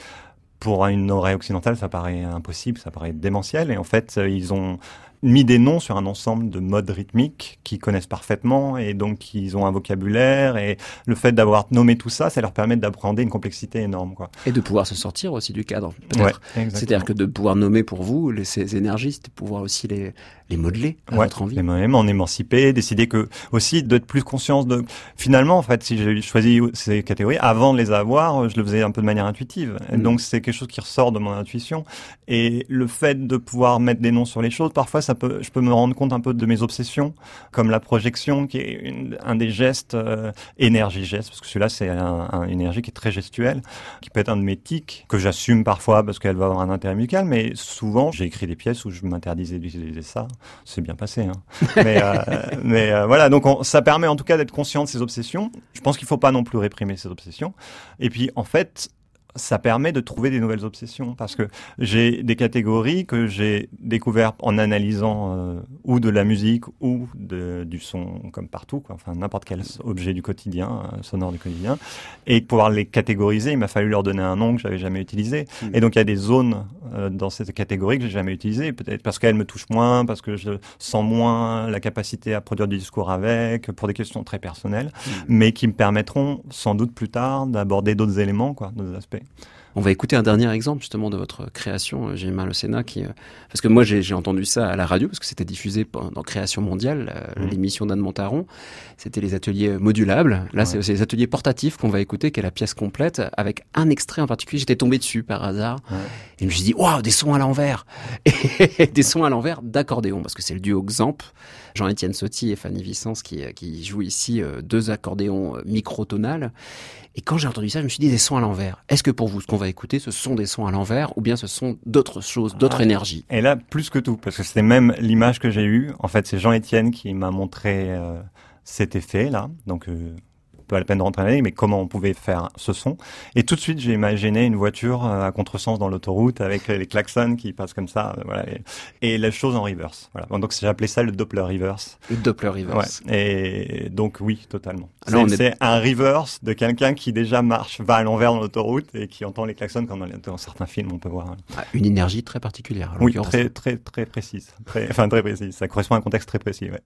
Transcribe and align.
pour 0.59 0.85
une 0.87 1.09
oreille 1.09 1.35
occidentale, 1.35 1.77
ça 1.77 1.87
paraît 1.87 2.23
impossible, 2.23 2.77
ça 2.79 2.91
paraît 2.91 3.13
démentiel. 3.13 3.71
Et 3.71 3.77
en 3.77 3.83
fait, 3.85 4.15
euh, 4.17 4.27
ils 4.29 4.53
ont 4.53 4.77
mis 5.21 5.43
des 5.43 5.59
noms 5.59 5.79
sur 5.79 5.97
un 5.97 6.05
ensemble 6.05 6.49
de 6.49 6.59
modes 6.59 6.89
rythmiques 6.89 7.59
qu'ils 7.63 7.79
connaissent 7.79 8.07
parfaitement 8.07 8.77
et 8.77 8.93
donc 8.93 9.33
ils 9.33 9.57
ont 9.57 9.65
un 9.65 9.71
vocabulaire 9.71 10.55
et 10.57 10.77
le 11.05 11.15
fait 11.15 11.33
d'avoir 11.33 11.65
nommé 11.71 11.97
tout 11.97 12.09
ça, 12.09 12.29
ça 12.29 12.39
leur 12.41 12.51
permet 12.53 12.77
d'appréhender 12.77 13.23
une 13.23 13.29
complexité 13.29 13.79
énorme, 13.81 14.13
quoi. 14.13 14.29
Et 14.45 14.51
de 14.51 14.61
pouvoir 14.61 14.87
se 14.87 14.95
sortir 14.95 15.33
aussi 15.33 15.51
du 15.53 15.65
cadre, 15.65 15.93
peut-être. 16.09 16.41
Ouais. 16.55 16.69
C'est-à-dire 16.69 17.03
que 17.03 17.13
de 17.13 17.25
pouvoir 17.25 17.55
nommer 17.55 17.83
pour 17.83 18.01
vous 18.01 18.31
les, 18.31 18.45
ces 18.45 18.75
énergies, 18.77 19.11
c'est 19.13 19.25
de 19.25 19.29
pouvoir 19.31 19.61
aussi 19.61 19.87
les, 19.87 20.13
les 20.49 20.57
modeler 20.57 20.97
à 21.07 21.15
Ouais, 21.15 21.25
votre 21.25 21.41
envie. 21.41 21.59
et 21.59 21.63
même 21.63 21.95
en 21.95 22.07
émanciper, 22.07 22.71
décider 22.73 23.07
que 23.07 23.27
aussi 23.51 23.83
d'être 23.83 24.05
plus 24.05 24.23
conscience 24.23 24.67
de. 24.67 24.83
Finalement, 25.17 25.57
en 25.57 25.61
fait, 25.63 25.83
si 25.83 25.97
j'ai 25.97 26.21
choisi 26.21 26.61
ces 26.73 27.03
catégories 27.03 27.37
avant 27.39 27.73
de 27.73 27.77
les 27.77 27.91
avoir, 27.91 28.47
je 28.49 28.55
le 28.57 28.63
faisais 28.63 28.81
un 28.81 28.91
peu 28.91 29.01
de 29.01 29.05
manière 29.05 29.25
intuitive. 29.25 29.77
Et 29.91 29.97
Mm. 29.97 30.01
Donc 30.03 30.21
c'est 30.21 30.39
quelque 30.41 30.53
chose 30.55 30.67
qui 30.69 30.79
ressort 30.79 31.11
de 31.11 31.19
mon 31.19 31.31
intuition. 31.31 31.83
Et 32.27 32.65
le 32.69 32.87
fait 32.87 33.27
de 33.27 33.37
pouvoir 33.37 33.79
mettre 33.79 34.01
des 34.01 34.11
noms 34.11 34.25
sur 34.25 34.41
les 34.41 34.49
choses, 34.51 34.71
parfois 34.71 35.01
ça 35.09 35.15
peut, 35.15 35.39
je 35.41 35.49
peux 35.49 35.61
me 35.61 35.73
rendre 35.73 35.95
compte 35.95 36.13
un 36.13 36.19
peu 36.19 36.35
de 36.35 36.45
mes 36.45 36.61
obsessions, 36.61 37.15
comme 37.51 37.71
la 37.71 37.79
projection, 37.79 38.45
qui 38.45 38.57
est 38.59 38.73
une- 38.73 39.17
un 39.25 39.35
des 39.35 39.49
gestes 39.49 39.95
euh, 39.95 40.31
énergie 40.59 41.03
geste, 41.03 41.29
parce 41.29 41.41
que 41.41 41.47
celui-là 41.47 41.67
c'est 41.67 41.89
un, 41.89 42.27
un- 42.31 42.43
une 42.43 42.61
énergie 42.61 42.83
qui 42.83 42.91
est 42.91 42.93
très 42.93 43.11
gestuelle, 43.11 43.63
qui 44.01 44.11
peut 44.11 44.19
être 44.19 44.29
un 44.29 44.37
de 44.37 44.43
mes 44.43 44.55
tics 44.55 45.05
que 45.09 45.17
j'assume 45.17 45.63
parfois 45.63 46.03
parce 46.05 46.19
qu'elle 46.19 46.35
va 46.35 46.45
avoir 46.45 46.61
un 46.61 46.69
intérêt 46.69 46.93
musical, 46.93 47.25
mais 47.25 47.53
souvent 47.55 48.11
j'ai 48.11 48.25
écrit 48.25 48.45
des 48.45 48.55
pièces 48.55 48.85
où 48.85 48.91
je 48.91 49.03
m'interdisais 49.03 49.57
d'utiliser 49.57 50.03
ça 50.03 50.27
c'est 50.63 50.81
bien 50.81 50.93
passé. 50.95 51.23
Hein. 51.23 51.31
Mais, 51.77 51.99
euh, 52.03 52.13
mais 52.63 52.91
euh, 52.91 53.07
voilà, 53.07 53.29
donc 53.29 53.45
on- 53.47 53.63
ça 53.63 53.81
permet 53.81 54.05
en 54.05 54.15
tout 54.15 54.23
cas 54.23 54.37
d'être 54.37 54.51
conscient 54.51 54.83
de 54.83 54.89
ses 54.89 55.01
obsessions. 55.01 55.51
Je 55.73 55.81
pense 55.81 55.97
qu'il 55.97 56.07
faut 56.07 56.17
pas 56.17 56.31
non 56.31 56.43
plus 56.43 56.59
réprimer 56.59 56.97
ses 56.97 57.07
obsessions. 57.09 57.53
Et 57.99 58.09
puis 58.11 58.29
en 58.35 58.43
fait, 58.43 58.89
ça 59.35 59.59
permet 59.59 59.91
de 59.91 59.99
trouver 59.99 60.29
des 60.29 60.39
nouvelles 60.39 60.65
obsessions 60.65 61.13
parce 61.13 61.35
que 61.35 61.47
j'ai 61.77 62.23
des 62.23 62.35
catégories 62.35 63.05
que 63.05 63.27
j'ai 63.27 63.69
découvertes 63.79 64.35
en 64.41 64.57
analysant 64.57 65.35
euh, 65.37 65.59
ou 65.83 65.99
de 65.99 66.09
la 66.09 66.23
musique 66.23 66.65
ou 66.81 67.07
de, 67.15 67.63
du 67.63 67.79
son 67.79 68.19
comme 68.31 68.47
partout, 68.47 68.79
quoi. 68.79 68.95
enfin 68.95 69.13
n'importe 69.15 69.45
quel 69.45 69.61
objet 69.83 70.13
du 70.13 70.21
quotidien, 70.21 70.83
euh, 70.93 70.97
sonore 71.03 71.31
du 71.31 71.37
quotidien, 71.37 71.77
et 72.25 72.41
pouvoir 72.41 72.69
les 72.69 72.85
catégoriser, 72.85 73.51
il 73.51 73.57
m'a 73.57 73.67
fallu 73.67 73.89
leur 73.89 74.03
donner 74.03 74.23
un 74.23 74.35
nom 74.35 74.55
que 74.55 74.61
j'avais 74.61 74.79
jamais 74.79 75.01
utilisé. 75.01 75.45
Mm. 75.61 75.67
Et 75.73 75.79
donc 75.79 75.95
il 75.95 75.99
y 75.99 76.01
a 76.01 76.05
des 76.05 76.15
zones 76.15 76.65
euh, 76.95 77.09
dans 77.09 77.29
cette 77.29 77.53
catégorie 77.53 77.99
que 77.99 78.05
j'ai 78.05 78.09
jamais 78.09 78.33
utilisées, 78.33 78.73
peut-être 78.73 79.03
parce 79.03 79.19
qu'elles 79.19 79.35
me 79.35 79.45
touchent 79.45 79.69
moins, 79.69 80.05
parce 80.05 80.21
que 80.21 80.37
je 80.37 80.51
sens 80.79 81.05
moins 81.05 81.69
la 81.69 81.79
capacité 81.79 82.33
à 82.33 82.41
produire 82.41 82.67
du 82.67 82.77
discours 82.77 83.11
avec, 83.11 83.71
pour 83.71 83.87
des 83.87 83.93
questions 83.93 84.23
très 84.23 84.39
personnelles, 84.39 84.91
mais 85.27 85.51
qui 85.51 85.67
me 85.67 85.73
permettront 85.73 86.41
sans 86.49 86.73
doute 86.73 86.93
plus 86.93 87.09
tard 87.09 87.45
d'aborder 87.45 87.95
d'autres 87.95 88.19
éléments, 88.19 88.53
quoi, 88.53 88.71
d'autres 88.75 88.95
aspects. 88.95 89.18
On 89.75 89.81
va 89.81 89.91
écouter 89.91 90.15
un 90.15 90.23
dernier 90.23 90.49
exemple 90.51 90.81
justement 90.81 91.11
de 91.11 91.15
votre 91.15 91.51
création, 91.53 92.09
euh, 92.09 92.15
J'ai 92.15 92.31
mal 92.31 92.49
au 92.49 92.53
Sénat, 92.53 92.83
qui, 92.83 93.03
euh, 93.03 93.09
parce 93.49 93.61
que 93.61 93.67
moi 93.67 93.83
j'ai 93.83 94.13
entendu 94.15 94.43
ça 94.43 94.67
à 94.67 94.75
la 94.75 94.85
radio 94.87 95.07
parce 95.07 95.19
que 95.19 95.27
c'était 95.27 95.45
diffusé 95.45 95.85
dans 96.15 96.23
Création 96.23 96.63
mondiale, 96.63 97.13
euh, 97.15 97.43
Mhm. 97.43 97.49
l'émission 97.51 97.85
d'Anne 97.85 97.99
Montaron. 97.99 98.47
C'était 98.97 99.21
les 99.21 99.35
ateliers 99.35 99.77
modulables. 99.77 100.47
Là, 100.53 100.65
c'est 100.65 100.77
Ouais. 100.77 100.83
c'est 100.83 100.93
les 100.93 101.01
ateliers 101.03 101.27
portatifs 101.27 101.77
qu'on 101.77 101.87
va 101.89 102.01
écouter, 102.01 102.31
qui 102.31 102.39
est 102.39 102.43
la 102.43 102.51
pièce 102.51 102.73
complète, 102.73 103.21
avec 103.37 103.61
un 103.75 103.89
extrait 103.91 104.23
en 104.23 104.27
particulier. 104.27 104.59
J'étais 104.59 104.75
tombé 104.75 104.97
dessus 104.97 105.21
par 105.21 105.43
hasard 105.43 105.77
Ouais. 105.91 105.97
et 106.39 106.41
je 106.41 106.45
me 106.45 106.49
suis 106.49 106.63
dit 106.63 106.73
waouh, 106.73 107.01
des 107.03 107.11
sons 107.11 107.35
à 107.35 107.37
l'envers, 107.37 107.85
et 108.79 108.87
des 108.87 109.03
sons 109.03 109.23
à 109.23 109.29
l'envers 109.29 109.61
d'accordéon 109.61 110.21
parce 110.23 110.33
que 110.33 110.41
c'est 110.41 110.55
le 110.55 110.59
duo 110.59 110.81
Xamp, 110.81 111.17
Jean-Étienne 111.75 112.13
Sotti 112.13 112.51
et 112.51 112.55
Fanny 112.55 112.81
Vicence 112.83 113.23
qui, 113.23 113.43
euh, 113.43 113.51
qui 113.51 113.83
jouent 113.83 114.01
ici 114.01 114.41
euh, 114.41 114.61
deux 114.61 114.89
accordéons 114.91 115.57
euh, 115.57 115.61
microtonales. 115.65 116.51
Et 117.15 117.21
quand 117.21 117.37
j'ai 117.37 117.47
entendu 117.47 117.69
ça, 117.69 117.79
je 117.79 117.83
me 117.85 117.89
suis 117.89 117.99
dit 117.99 118.09
des 118.09 118.17
sons 118.17 118.37
à 118.37 118.41
l'envers. 118.41 118.83
Est-ce 118.87 119.03
que 119.03 119.11
pour 119.11 119.27
vous, 119.27 119.41
ce 119.41 119.47
qu'on 119.47 119.57
va 119.57 119.67
écouter, 119.67 119.99
ce 119.99 120.11
sont 120.11 120.35
des 120.35 120.45
sons 120.45 120.65
à 120.67 120.71
l'envers 120.71 121.17
ou 121.17 121.21
bien 121.21 121.35
ce 121.35 121.47
sont 121.47 121.77
d'autres 121.85 122.21
choses, 122.21 122.55
d'autres 122.55 122.77
Ah. 122.81 122.83
énergies? 122.83 123.25
Et 123.29 123.41
là, 123.41 123.55
plus 123.55 123.89
que 123.89 123.99
tout, 123.99 124.15
parce 124.15 124.37
que 124.37 124.43
c'était 124.43 124.61
même 124.61 124.93
l'image 124.99 125.39
que 125.39 125.49
j'ai 125.49 125.63
eue. 125.63 125.91
En 125.99 126.07
fait, 126.07 126.27
c'est 126.27 126.39
Jean-Étienne 126.39 126.91
qui 126.91 127.13
m'a 127.13 127.31
montré 127.31 127.91
euh, 127.91 128.21
cet 128.63 128.95
effet-là. 128.95 129.49
Donc, 129.65 129.89
euh, 129.89 130.15
pas 130.69 130.79
la 130.79 130.85
peine 130.85 130.99
de 130.99 131.03
rentrer 131.03 131.23
dans 131.23 131.27
les 131.29 131.41
mais 131.41 131.51
comment 131.51 131.81
on 131.81 131.87
pouvait 131.87 132.13
faire 132.13 132.49
ce 132.55 132.71
son. 132.73 132.97
Et 133.35 133.43
tout 133.43 133.55
de 133.55 133.59
suite, 133.59 133.79
j'ai 133.79 133.93
imaginé 133.93 134.45
une 134.45 134.55
voiture 134.55 135.05
euh, 135.05 135.25
à 135.27 135.31
contresens 135.31 135.77
dans 135.79 135.89
l'autoroute 135.89 136.39
avec 136.41 136.67
les 136.67 136.85
klaxons 136.85 137.35
qui 137.35 137.51
passent 137.53 137.73
comme 137.73 137.87
ça. 137.87 138.15
euh, 138.17 138.21
voilà, 138.25 138.45
et, 138.49 138.61
et 139.01 139.17
la 139.17 139.31
chose 139.31 139.55
en 139.55 139.63
reverse. 139.63 140.09
Voilà. 140.13 140.27
Donc, 140.39 140.53
j'ai 140.59 140.67
appelé 140.67 140.87
ça 140.87 141.03
le 141.03 141.11
Doppler 141.11 141.41
reverse. 141.41 141.97
Le 142.09 142.15
Doppler 142.15 142.49
Ouais. 142.49 142.61
reverse. 142.63 143.01
Et 143.09 143.89
donc, 143.91 144.17
oui, 144.21 144.45
totalement. 144.49 144.89
On 145.07 145.27
C'est 145.27 145.33
est- 145.33 145.37
c'est 145.37 145.55
un 145.59 145.79
reverse 145.79 146.43
de 146.43 146.53
quelqu'un 146.53 146.93
qui 146.93 147.11
déjà 147.13 147.41
marche, 147.41 147.81
va 147.81 147.95
à 147.95 148.03
l'envers 148.03 148.33
dans 148.33 148.39
l'autoroute 148.39 148.87
et 148.93 149.07
qui 149.07 149.25
entend 149.25 149.45
les 149.45 149.55
klaxons 149.55 149.85
comme 149.85 150.07
dans, 150.23 150.37
certains 150.37 150.65
films, 150.67 150.91
on 150.93 150.99
peut 150.99 151.09
voir. 151.09 151.35
Ah, 151.57 151.63
une 151.73 151.85
énergie 151.85 152.23
très 152.23 152.39
particulière. 152.39 152.93
Oui, 153.01 153.13
très, 153.13 153.49
très, 153.49 153.77
très 153.77 154.05
précise. 154.05 154.51
Très, 154.65 154.87
enfin, 154.89 155.09
très 155.09 155.21
précise. 155.21 155.55
Ça 155.55 155.67
correspond 155.67 155.95
à 155.95 155.97
un 155.97 156.01
contexte 156.01 156.29
très 156.29 156.39
précis, 156.39 156.69
ouais. 156.69 156.81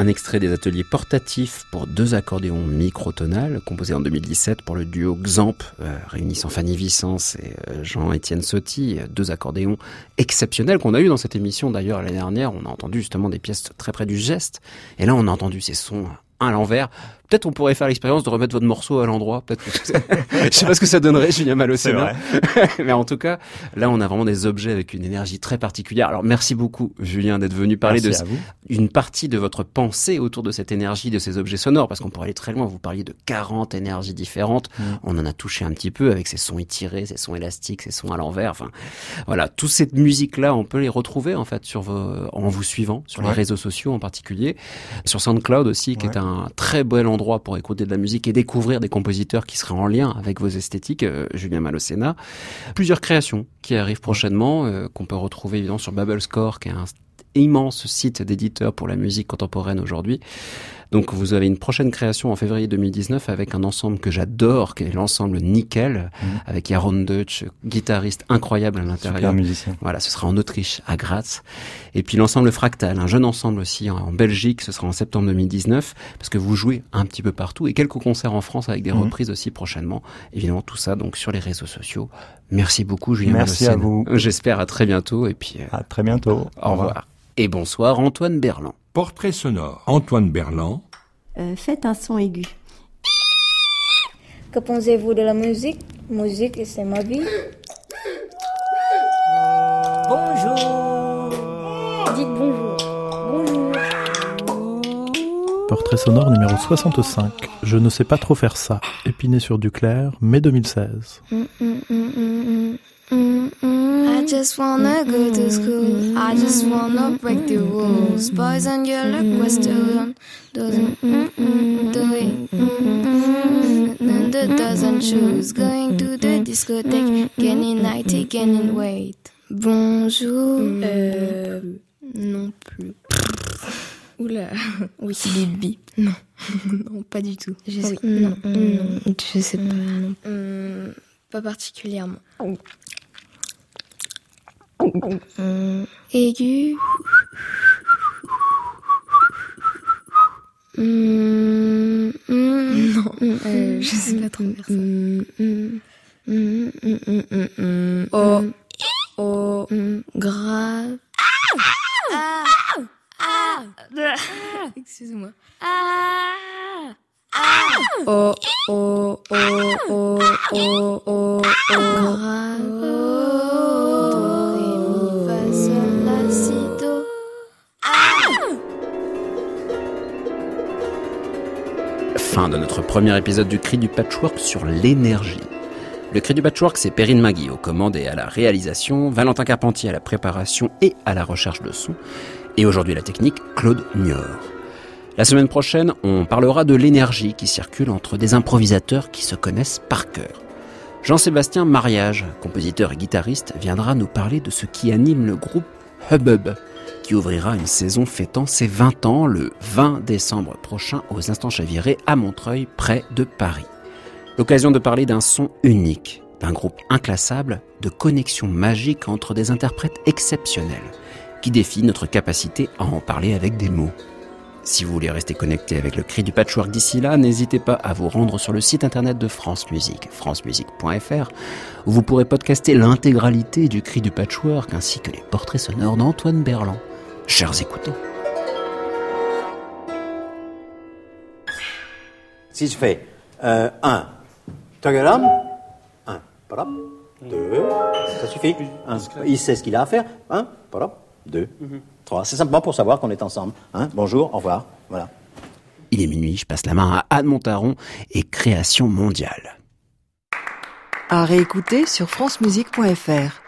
Un 0.00 0.06
extrait 0.06 0.40
des 0.40 0.50
ateliers 0.50 0.82
portatifs 0.82 1.66
pour 1.70 1.86
deux 1.86 2.14
accordéons 2.14 2.64
microtonales, 2.66 3.60
composés 3.60 3.92
en 3.92 4.00
2017 4.00 4.62
pour 4.62 4.74
le 4.74 4.86
duo 4.86 5.14
Xamp, 5.14 5.56
euh, 5.82 5.94
réunissant 6.08 6.48
Fanny 6.48 6.74
Vicence 6.74 7.36
et 7.36 7.54
euh, 7.68 7.84
Jean-Étienne 7.84 8.40
Sotti, 8.40 8.96
euh, 8.98 9.06
deux 9.10 9.30
accordéons 9.30 9.76
exceptionnels 10.16 10.78
qu'on 10.78 10.94
a 10.94 11.02
eu 11.02 11.08
dans 11.08 11.18
cette 11.18 11.36
émission 11.36 11.70
d'ailleurs 11.70 12.00
l'année 12.00 12.16
dernière. 12.16 12.54
On 12.54 12.64
a 12.64 12.70
entendu 12.70 13.00
justement 13.00 13.28
des 13.28 13.38
pièces 13.38 13.64
très 13.76 13.92
près 13.92 14.06
du 14.06 14.16
geste, 14.16 14.62
et 14.98 15.04
là 15.04 15.14
on 15.14 15.28
a 15.28 15.30
entendu 15.30 15.60
ces 15.60 15.74
sons 15.74 16.06
à 16.40 16.50
l'envers. 16.50 16.88
Peut-être 17.30 17.46
on 17.46 17.52
pourrait 17.52 17.76
faire 17.76 17.86
l'expérience 17.86 18.24
de 18.24 18.28
remettre 18.28 18.52
votre 18.52 18.66
morceau 18.66 18.98
à 18.98 19.06
l'endroit. 19.06 19.42
Peut-être. 19.46 19.62
je 20.32 20.50
sais 20.50 20.66
pas 20.66 20.74
ce 20.74 20.80
que 20.80 20.86
ça 20.86 20.98
donnerait, 20.98 21.30
Julien 21.30 21.54
Malocena. 21.54 22.12
Mais 22.84 22.90
en 22.90 23.04
tout 23.04 23.16
cas, 23.16 23.38
là, 23.76 23.88
on 23.88 24.00
a 24.00 24.08
vraiment 24.08 24.24
des 24.24 24.46
objets 24.46 24.72
avec 24.72 24.94
une 24.94 25.04
énergie 25.04 25.38
très 25.38 25.56
particulière. 25.56 26.08
Alors, 26.08 26.24
merci 26.24 26.56
beaucoup, 26.56 26.92
Julien, 26.98 27.38
d'être 27.38 27.54
venu 27.54 27.76
parler 27.76 28.00
de 28.00 28.10
une 28.68 28.88
partie 28.88 29.28
de 29.28 29.38
votre 29.38 29.62
pensée 29.62 30.18
autour 30.18 30.42
de 30.42 30.50
cette 30.50 30.72
énergie, 30.72 31.10
de 31.10 31.20
ces 31.20 31.38
objets 31.38 31.56
sonores, 31.56 31.86
parce 31.86 32.00
qu'on 32.00 32.10
pourrait 32.10 32.26
aller 32.26 32.34
très 32.34 32.52
loin. 32.52 32.66
Vous 32.66 32.80
parliez 32.80 33.04
de 33.04 33.14
40 33.26 33.74
énergies 33.74 34.14
différentes. 34.14 34.68
Mm. 34.78 34.82
On 35.04 35.18
en 35.18 35.24
a 35.24 35.32
touché 35.32 35.64
un 35.64 35.70
petit 35.70 35.92
peu 35.92 36.10
avec 36.10 36.26
ces 36.26 36.36
sons 36.36 36.58
étirés, 36.58 37.06
ces 37.06 37.16
sons 37.16 37.36
élastiques, 37.36 37.82
ces 37.82 37.92
sons 37.92 38.10
à 38.10 38.16
l'envers. 38.16 38.50
Enfin, 38.50 38.70
voilà, 39.28 39.48
toute 39.48 39.70
cette 39.70 39.94
musique-là, 39.94 40.52
on 40.52 40.64
peut 40.64 40.80
les 40.80 40.88
retrouver 40.88 41.36
en 41.36 41.44
fait 41.44 41.64
sur 41.64 41.82
vos, 41.82 42.28
en 42.32 42.48
vous 42.48 42.64
suivant 42.64 43.04
sur 43.06 43.22
les 43.22 43.30
réseaux 43.30 43.56
sociaux 43.56 43.92
en 43.92 44.00
particulier, 44.00 44.56
sur 45.04 45.20
SoundCloud 45.20 45.68
aussi, 45.68 45.96
qui 45.96 46.06
est 46.06 46.16
un 46.16 46.48
très 46.56 46.82
bel 46.82 47.06
endroit 47.06 47.19
pour 47.20 47.56
écouter 47.58 47.84
de 47.84 47.90
la 47.90 47.96
musique 47.96 48.26
et 48.28 48.32
découvrir 48.32 48.80
des 48.80 48.88
compositeurs 48.88 49.46
qui 49.46 49.58
seraient 49.58 49.74
en 49.74 49.86
lien 49.86 50.10
avec 50.18 50.40
vos 50.40 50.48
esthétiques, 50.48 51.02
euh, 51.02 51.26
Julien 51.34 51.60
Malocena. 51.60 52.16
Plusieurs 52.74 53.00
créations 53.00 53.46
qui 53.62 53.76
arrivent 53.76 54.00
prochainement, 54.00 54.66
euh, 54.66 54.88
qu'on 54.92 55.06
peut 55.06 55.16
retrouver 55.16 55.58
évidemment 55.58 55.78
sur 55.78 55.92
Bubble 55.92 56.20
Score, 56.20 56.60
qui 56.60 56.68
est 56.68 56.72
un 56.72 56.86
immense 57.34 57.86
site 57.86 58.22
d'éditeurs 58.22 58.72
pour 58.72 58.88
la 58.88 58.96
musique 58.96 59.28
contemporaine 59.28 59.80
aujourd'hui. 59.80 60.20
Donc 60.90 61.14
vous 61.14 61.34
avez 61.34 61.46
une 61.46 61.58
prochaine 61.58 61.90
création 61.90 62.32
en 62.32 62.36
février 62.36 62.66
2019 62.66 63.28
avec 63.28 63.54
un 63.54 63.62
ensemble 63.62 63.98
que 63.98 64.10
j'adore, 64.10 64.74
qui 64.74 64.84
est 64.84 64.92
l'ensemble 64.92 65.38
Nickel, 65.38 66.10
mhm. 66.22 66.28
avec 66.46 66.68
Jaron 66.68 66.92
Deutsch, 66.92 67.44
guitariste 67.64 68.24
incroyable 68.28 68.80
à 68.80 68.84
l'intérieur. 68.84 69.32
musicien. 69.32 69.76
Voilà, 69.80 70.00
ce 70.00 70.10
sera 70.10 70.26
en 70.26 70.36
Autriche, 70.36 70.82
à 70.86 70.96
Graz. 70.96 71.42
Et 71.94 72.02
puis 72.02 72.16
l'ensemble 72.16 72.50
Fractal, 72.50 72.98
un 72.98 73.06
jeune 73.06 73.24
ensemble 73.24 73.60
aussi 73.60 73.90
en, 73.90 74.12
Belgique, 74.12 74.62
ce 74.62 74.72
sera 74.72 74.86
en 74.86 74.92
septembre 74.92 75.26
2019, 75.26 75.94
parce 76.18 76.28
que 76.28 76.38
vous 76.38 76.56
jouez 76.56 76.82
un 76.92 77.06
petit 77.06 77.22
peu 77.22 77.32
partout, 77.32 77.68
et 77.68 77.74
quelques 77.74 77.92
concerts 77.92 78.34
en 78.34 78.40
France 78.40 78.68
avec 78.68 78.82
des 78.82 78.92
mhm. 78.92 79.02
reprises 79.02 79.30
aussi 79.30 79.50
prochainement. 79.50 80.02
Évidemment, 80.32 80.62
tout 80.62 80.76
ça 80.76 80.96
donc 80.96 81.16
sur 81.16 81.30
les 81.30 81.38
réseaux 81.38 81.66
sociaux. 81.66 82.08
Merci 82.50 82.84
beaucoup, 82.84 83.14
Julien 83.14 83.34
Merci 83.34 83.68
à 83.68 83.76
vous. 83.76 84.04
J'espère 84.14 84.58
à 84.58 84.66
très 84.66 84.86
bientôt, 84.86 85.28
et 85.28 85.34
puis... 85.34 85.56
Euh, 85.60 85.66
à 85.70 85.84
très 85.84 86.02
bientôt. 86.02 86.48
Au, 86.60 86.72
revoir. 86.72 87.06
Et 87.36 87.48
bonsoir, 87.48 87.98
Antoine 88.00 88.40
Berland. 88.40 88.74
Portrait 88.92 89.32
sonore. 89.32 89.82
Antoine 89.86 90.30
Berland. 90.30 90.82
Euh, 91.38 91.54
faites 91.56 91.86
un 91.86 91.94
son 91.94 92.18
aigu. 92.18 92.44
Que 94.52 94.58
pensez-vous 94.58 95.14
de 95.14 95.22
la 95.22 95.34
musique? 95.34 95.80
Musique, 96.08 96.60
c'est 96.64 96.84
ma 96.84 97.02
vie. 97.02 97.22
Bonjour. 100.08 101.30
Dites 102.16 102.28
bonjour. 102.36 102.76
Bonjour. 103.30 103.72
Portrait 105.68 105.96
sonore 105.96 106.30
numéro 106.32 106.56
65. 106.56 107.48
Je 107.62 107.76
ne 107.76 107.88
sais 107.88 108.04
pas 108.04 108.18
trop 108.18 108.34
faire 108.34 108.56
ça. 108.56 108.80
Épiné 109.06 109.38
sur 109.38 109.58
du 109.58 109.70
clair, 109.70 110.12
mai 110.20 110.40
2016. 110.40 111.22
I 111.30 112.76
just 114.30 114.58
wanna 114.58 115.04
go 115.04 115.34
to 115.34 115.50
school. 115.50 116.16
I 116.16 116.36
just 116.36 116.64
wanna 116.64 117.18
break 117.20 117.48
the 117.48 117.56
rules. 117.56 118.30
Boys 118.30 118.64
and 118.64 118.86
girls 118.86 119.10
look 119.12 119.40
Western. 119.42 120.14
Doesn't 120.52 121.00
doing 121.92 122.48
the 124.30 124.54
dozen 124.56 125.00
shoes. 125.00 125.50
Going 125.50 125.98
to 125.98 126.16
the 126.16 126.44
discotheque. 126.44 127.30
Gaining 127.36 127.82
90, 127.82 128.24
gaining 128.26 128.74
weight. 128.76 129.32
Bonjour. 129.50 130.60
Euh, 130.84 131.60
non 132.14 132.52
plus. 132.60 132.94
Oula, 134.20 134.50
oui. 135.00 135.16
Bibi. 135.34 135.78
Non. 135.98 136.14
non, 136.92 137.02
pas 137.02 137.20
du 137.20 137.36
tout. 137.36 137.56
Je 137.66 137.80
sais, 137.80 137.96
oui. 138.04 138.20
non, 138.20 138.36
non, 138.44 139.14
je 139.34 139.40
sais 139.40 139.58
pas. 139.58 139.74
Non. 139.74 140.94
pas 141.30 141.42
particulièrement. 141.42 142.20
Aigu. 142.38 142.58
Mmh, 150.80 152.12
mmh, 152.28 152.94
non, 152.94 153.04
euh, 153.20 153.78
je 153.82 153.94
sais 153.94 154.14
pas 154.14 154.30
trop 154.30 154.44
faire 154.44 154.64
ça. 154.64 154.72
Mmh, 154.72 155.24
oh, 158.12 158.44
oh, 159.18 159.66
grave. 160.16 160.96
Ah, 162.12 162.44
ah, 163.18 163.18
ah, 163.18 163.62
Excuse-moi. 164.74 165.28
Ah, 165.60 166.32
ah, 167.34 167.66
oh, 168.06 168.34
oh, 168.68 169.20
oh, 169.30 169.74
oh, 169.90 169.90
oh, 169.90 170.18
oh, 170.52 171.02
oh, 171.06 171.42
grave. 171.68 172.80
De 182.48 182.56
notre 182.56 182.80
premier 182.80 183.16
épisode 183.18 183.48
du 183.48 183.58
Cri 183.58 183.76
du 183.76 183.86
Patchwork 183.86 184.38
sur 184.38 184.64
l'énergie. 184.64 185.36
Le 186.14 186.20
Cri 186.20 186.32
du 186.32 186.40
Patchwork, 186.40 186.78
c'est 186.78 186.90
Perrine 186.90 187.20
Magui 187.20 187.50
aux 187.50 187.58
commandes 187.58 187.96
et 187.96 188.08
à 188.08 188.14
la 188.14 188.24
réalisation, 188.24 189.10
Valentin 189.10 189.44
Carpentier 189.44 189.90
à 189.90 189.92
la 189.92 190.00
préparation 190.00 190.70
et 190.80 190.96
à 191.04 191.12
la 191.12 191.22
recherche 191.22 191.60
de 191.60 191.70
son, 191.70 191.94
et 192.56 192.64
aujourd'hui 192.64 192.94
la 192.94 193.02
technique, 193.02 193.36
Claude 193.56 193.84
Nior. 193.94 194.24
La 195.18 195.26
semaine 195.26 195.48
prochaine, 195.48 195.92
on 196.02 196.24
parlera 196.24 196.64
de 196.64 196.74
l'énergie 196.74 197.34
qui 197.34 197.46
circule 197.46 197.90
entre 197.90 198.16
des 198.16 198.32
improvisateurs 198.32 199.10
qui 199.10 199.22
se 199.22 199.34
connaissent 199.34 199.82
par 199.86 200.10
cœur. 200.10 200.40
Jean-Sébastien 201.02 201.66
Mariage, 201.66 202.24
compositeur 202.40 202.92
et 202.92 202.96
guitariste, 202.96 203.52
viendra 203.60 203.94
nous 203.94 204.06
parler 204.06 204.40
de 204.40 204.50
ce 204.50 204.64
qui 204.64 204.92
anime 204.92 205.26
le 205.26 205.36
groupe 205.36 205.64
Hubbub, 206.10 206.54
qui 207.02 207.14
ouvrira 207.14 207.56
une 207.56 207.66
saison 207.66 208.06
fêtant 208.06 208.46
ses 208.46 208.66
20 208.66 209.06
ans 209.06 209.26
le 209.26 209.52
20 209.60 210.04
décembre 210.04 210.56
prochain 210.62 211.02
aux 211.10 211.30
Instants 211.30 211.50
Chavirés 211.50 211.98
à 212.06 212.16
Montreuil, 212.16 212.68
près 212.76 213.04
de 213.14 213.24
Paris. 213.24 213.66
L'occasion 214.38 214.70
de 214.70 214.78
parler 214.78 215.06
d'un 215.06 215.20
son 215.20 215.50
unique, 215.62 216.22
d'un 216.40 216.52
groupe 216.52 216.80
inclassable, 216.88 217.60
de 217.80 217.88
connexions 217.88 218.48
magiques 218.48 219.08
entre 219.08 219.34
des 219.34 219.50
interprètes 219.50 220.00
exceptionnels, 220.06 220.78
qui 221.42 221.50
défient 221.50 221.82
notre 221.82 222.06
capacité 222.06 222.68
à 222.78 222.84
en 222.84 223.00
parler 223.00 223.34
avec 223.34 223.56
des 223.56 223.68
mots. 223.68 223.90
Si 224.62 224.84
vous 224.84 224.92
voulez 224.92 225.10
rester 225.10 225.32
connecté 225.32 225.78
avec 225.78 225.96
le 225.96 226.02
cri 226.02 226.22
du 226.22 226.32
patchwork 226.32 226.70
d'ici 226.70 227.00
là, 227.00 227.16
n'hésitez 227.16 227.58
pas 227.58 227.74
à 227.74 227.94
vous 227.94 228.08
rendre 228.08 228.38
sur 228.38 228.52
le 228.52 228.60
site 228.60 228.84
internet 228.84 229.16
de 229.16 229.26
France 229.26 229.70
Musique, 229.70 230.08
francemusique.fr, 230.10 231.30
où 231.86 231.90
vous 231.90 232.02
pourrez 232.02 232.26
podcaster 232.26 232.74
l'intégralité 232.74 233.68
du 233.68 233.80
cri 233.80 234.02
du 234.02 234.10
patchwork 234.10 234.74
ainsi 234.74 235.00
que 235.00 235.10
les 235.10 235.22
portraits 235.30 235.60
sonores 235.60 235.96
d'Antoine 235.96 236.42
Berland. 236.42 236.78
Chers 237.26 237.60
écoutants. 237.62 237.94
Si 242.52 242.66
je 242.66 242.76
fais 242.76 243.06
1, 243.42 243.46
euh, 243.48 244.00
Tagaram, 244.82 245.26
1, 246.06 246.20
2, 247.22 247.62
ça 248.20 248.26
suffit. 248.26 248.54
il 249.26 249.38
sait 249.38 249.56
ce 249.56 249.62
qu'il 249.62 249.74
a 249.74 249.82
à 249.82 249.86
faire. 249.86 250.04
1, 250.28 250.46
2, 251.26 251.48
3. 252.10 252.24
C'est 252.24 252.36
simplement 252.36 252.60
pour 252.60 252.74
savoir 252.74 252.98
qu'on 253.00 253.10
est 253.10 253.22
ensemble. 253.22 253.52
Hein. 253.72 253.88
Bonjour, 253.94 254.34
au 254.34 254.38
revoir. 254.38 254.66
Voilà. 254.88 255.08
Il 255.92 256.02
est 256.02 256.06
minuit, 256.06 256.36
je 256.36 256.44
passe 256.44 256.66
la 256.66 256.74
main 256.74 256.92
à 256.92 257.16
Anne 257.16 257.26
Montaron 257.26 257.76
et 258.10 258.24
Création 258.24 258.88
mondiale. 258.88 259.56
À 261.08 261.24
réécouter 261.24 261.86
sur 261.86 262.10
francemusique.fr. 262.10 263.42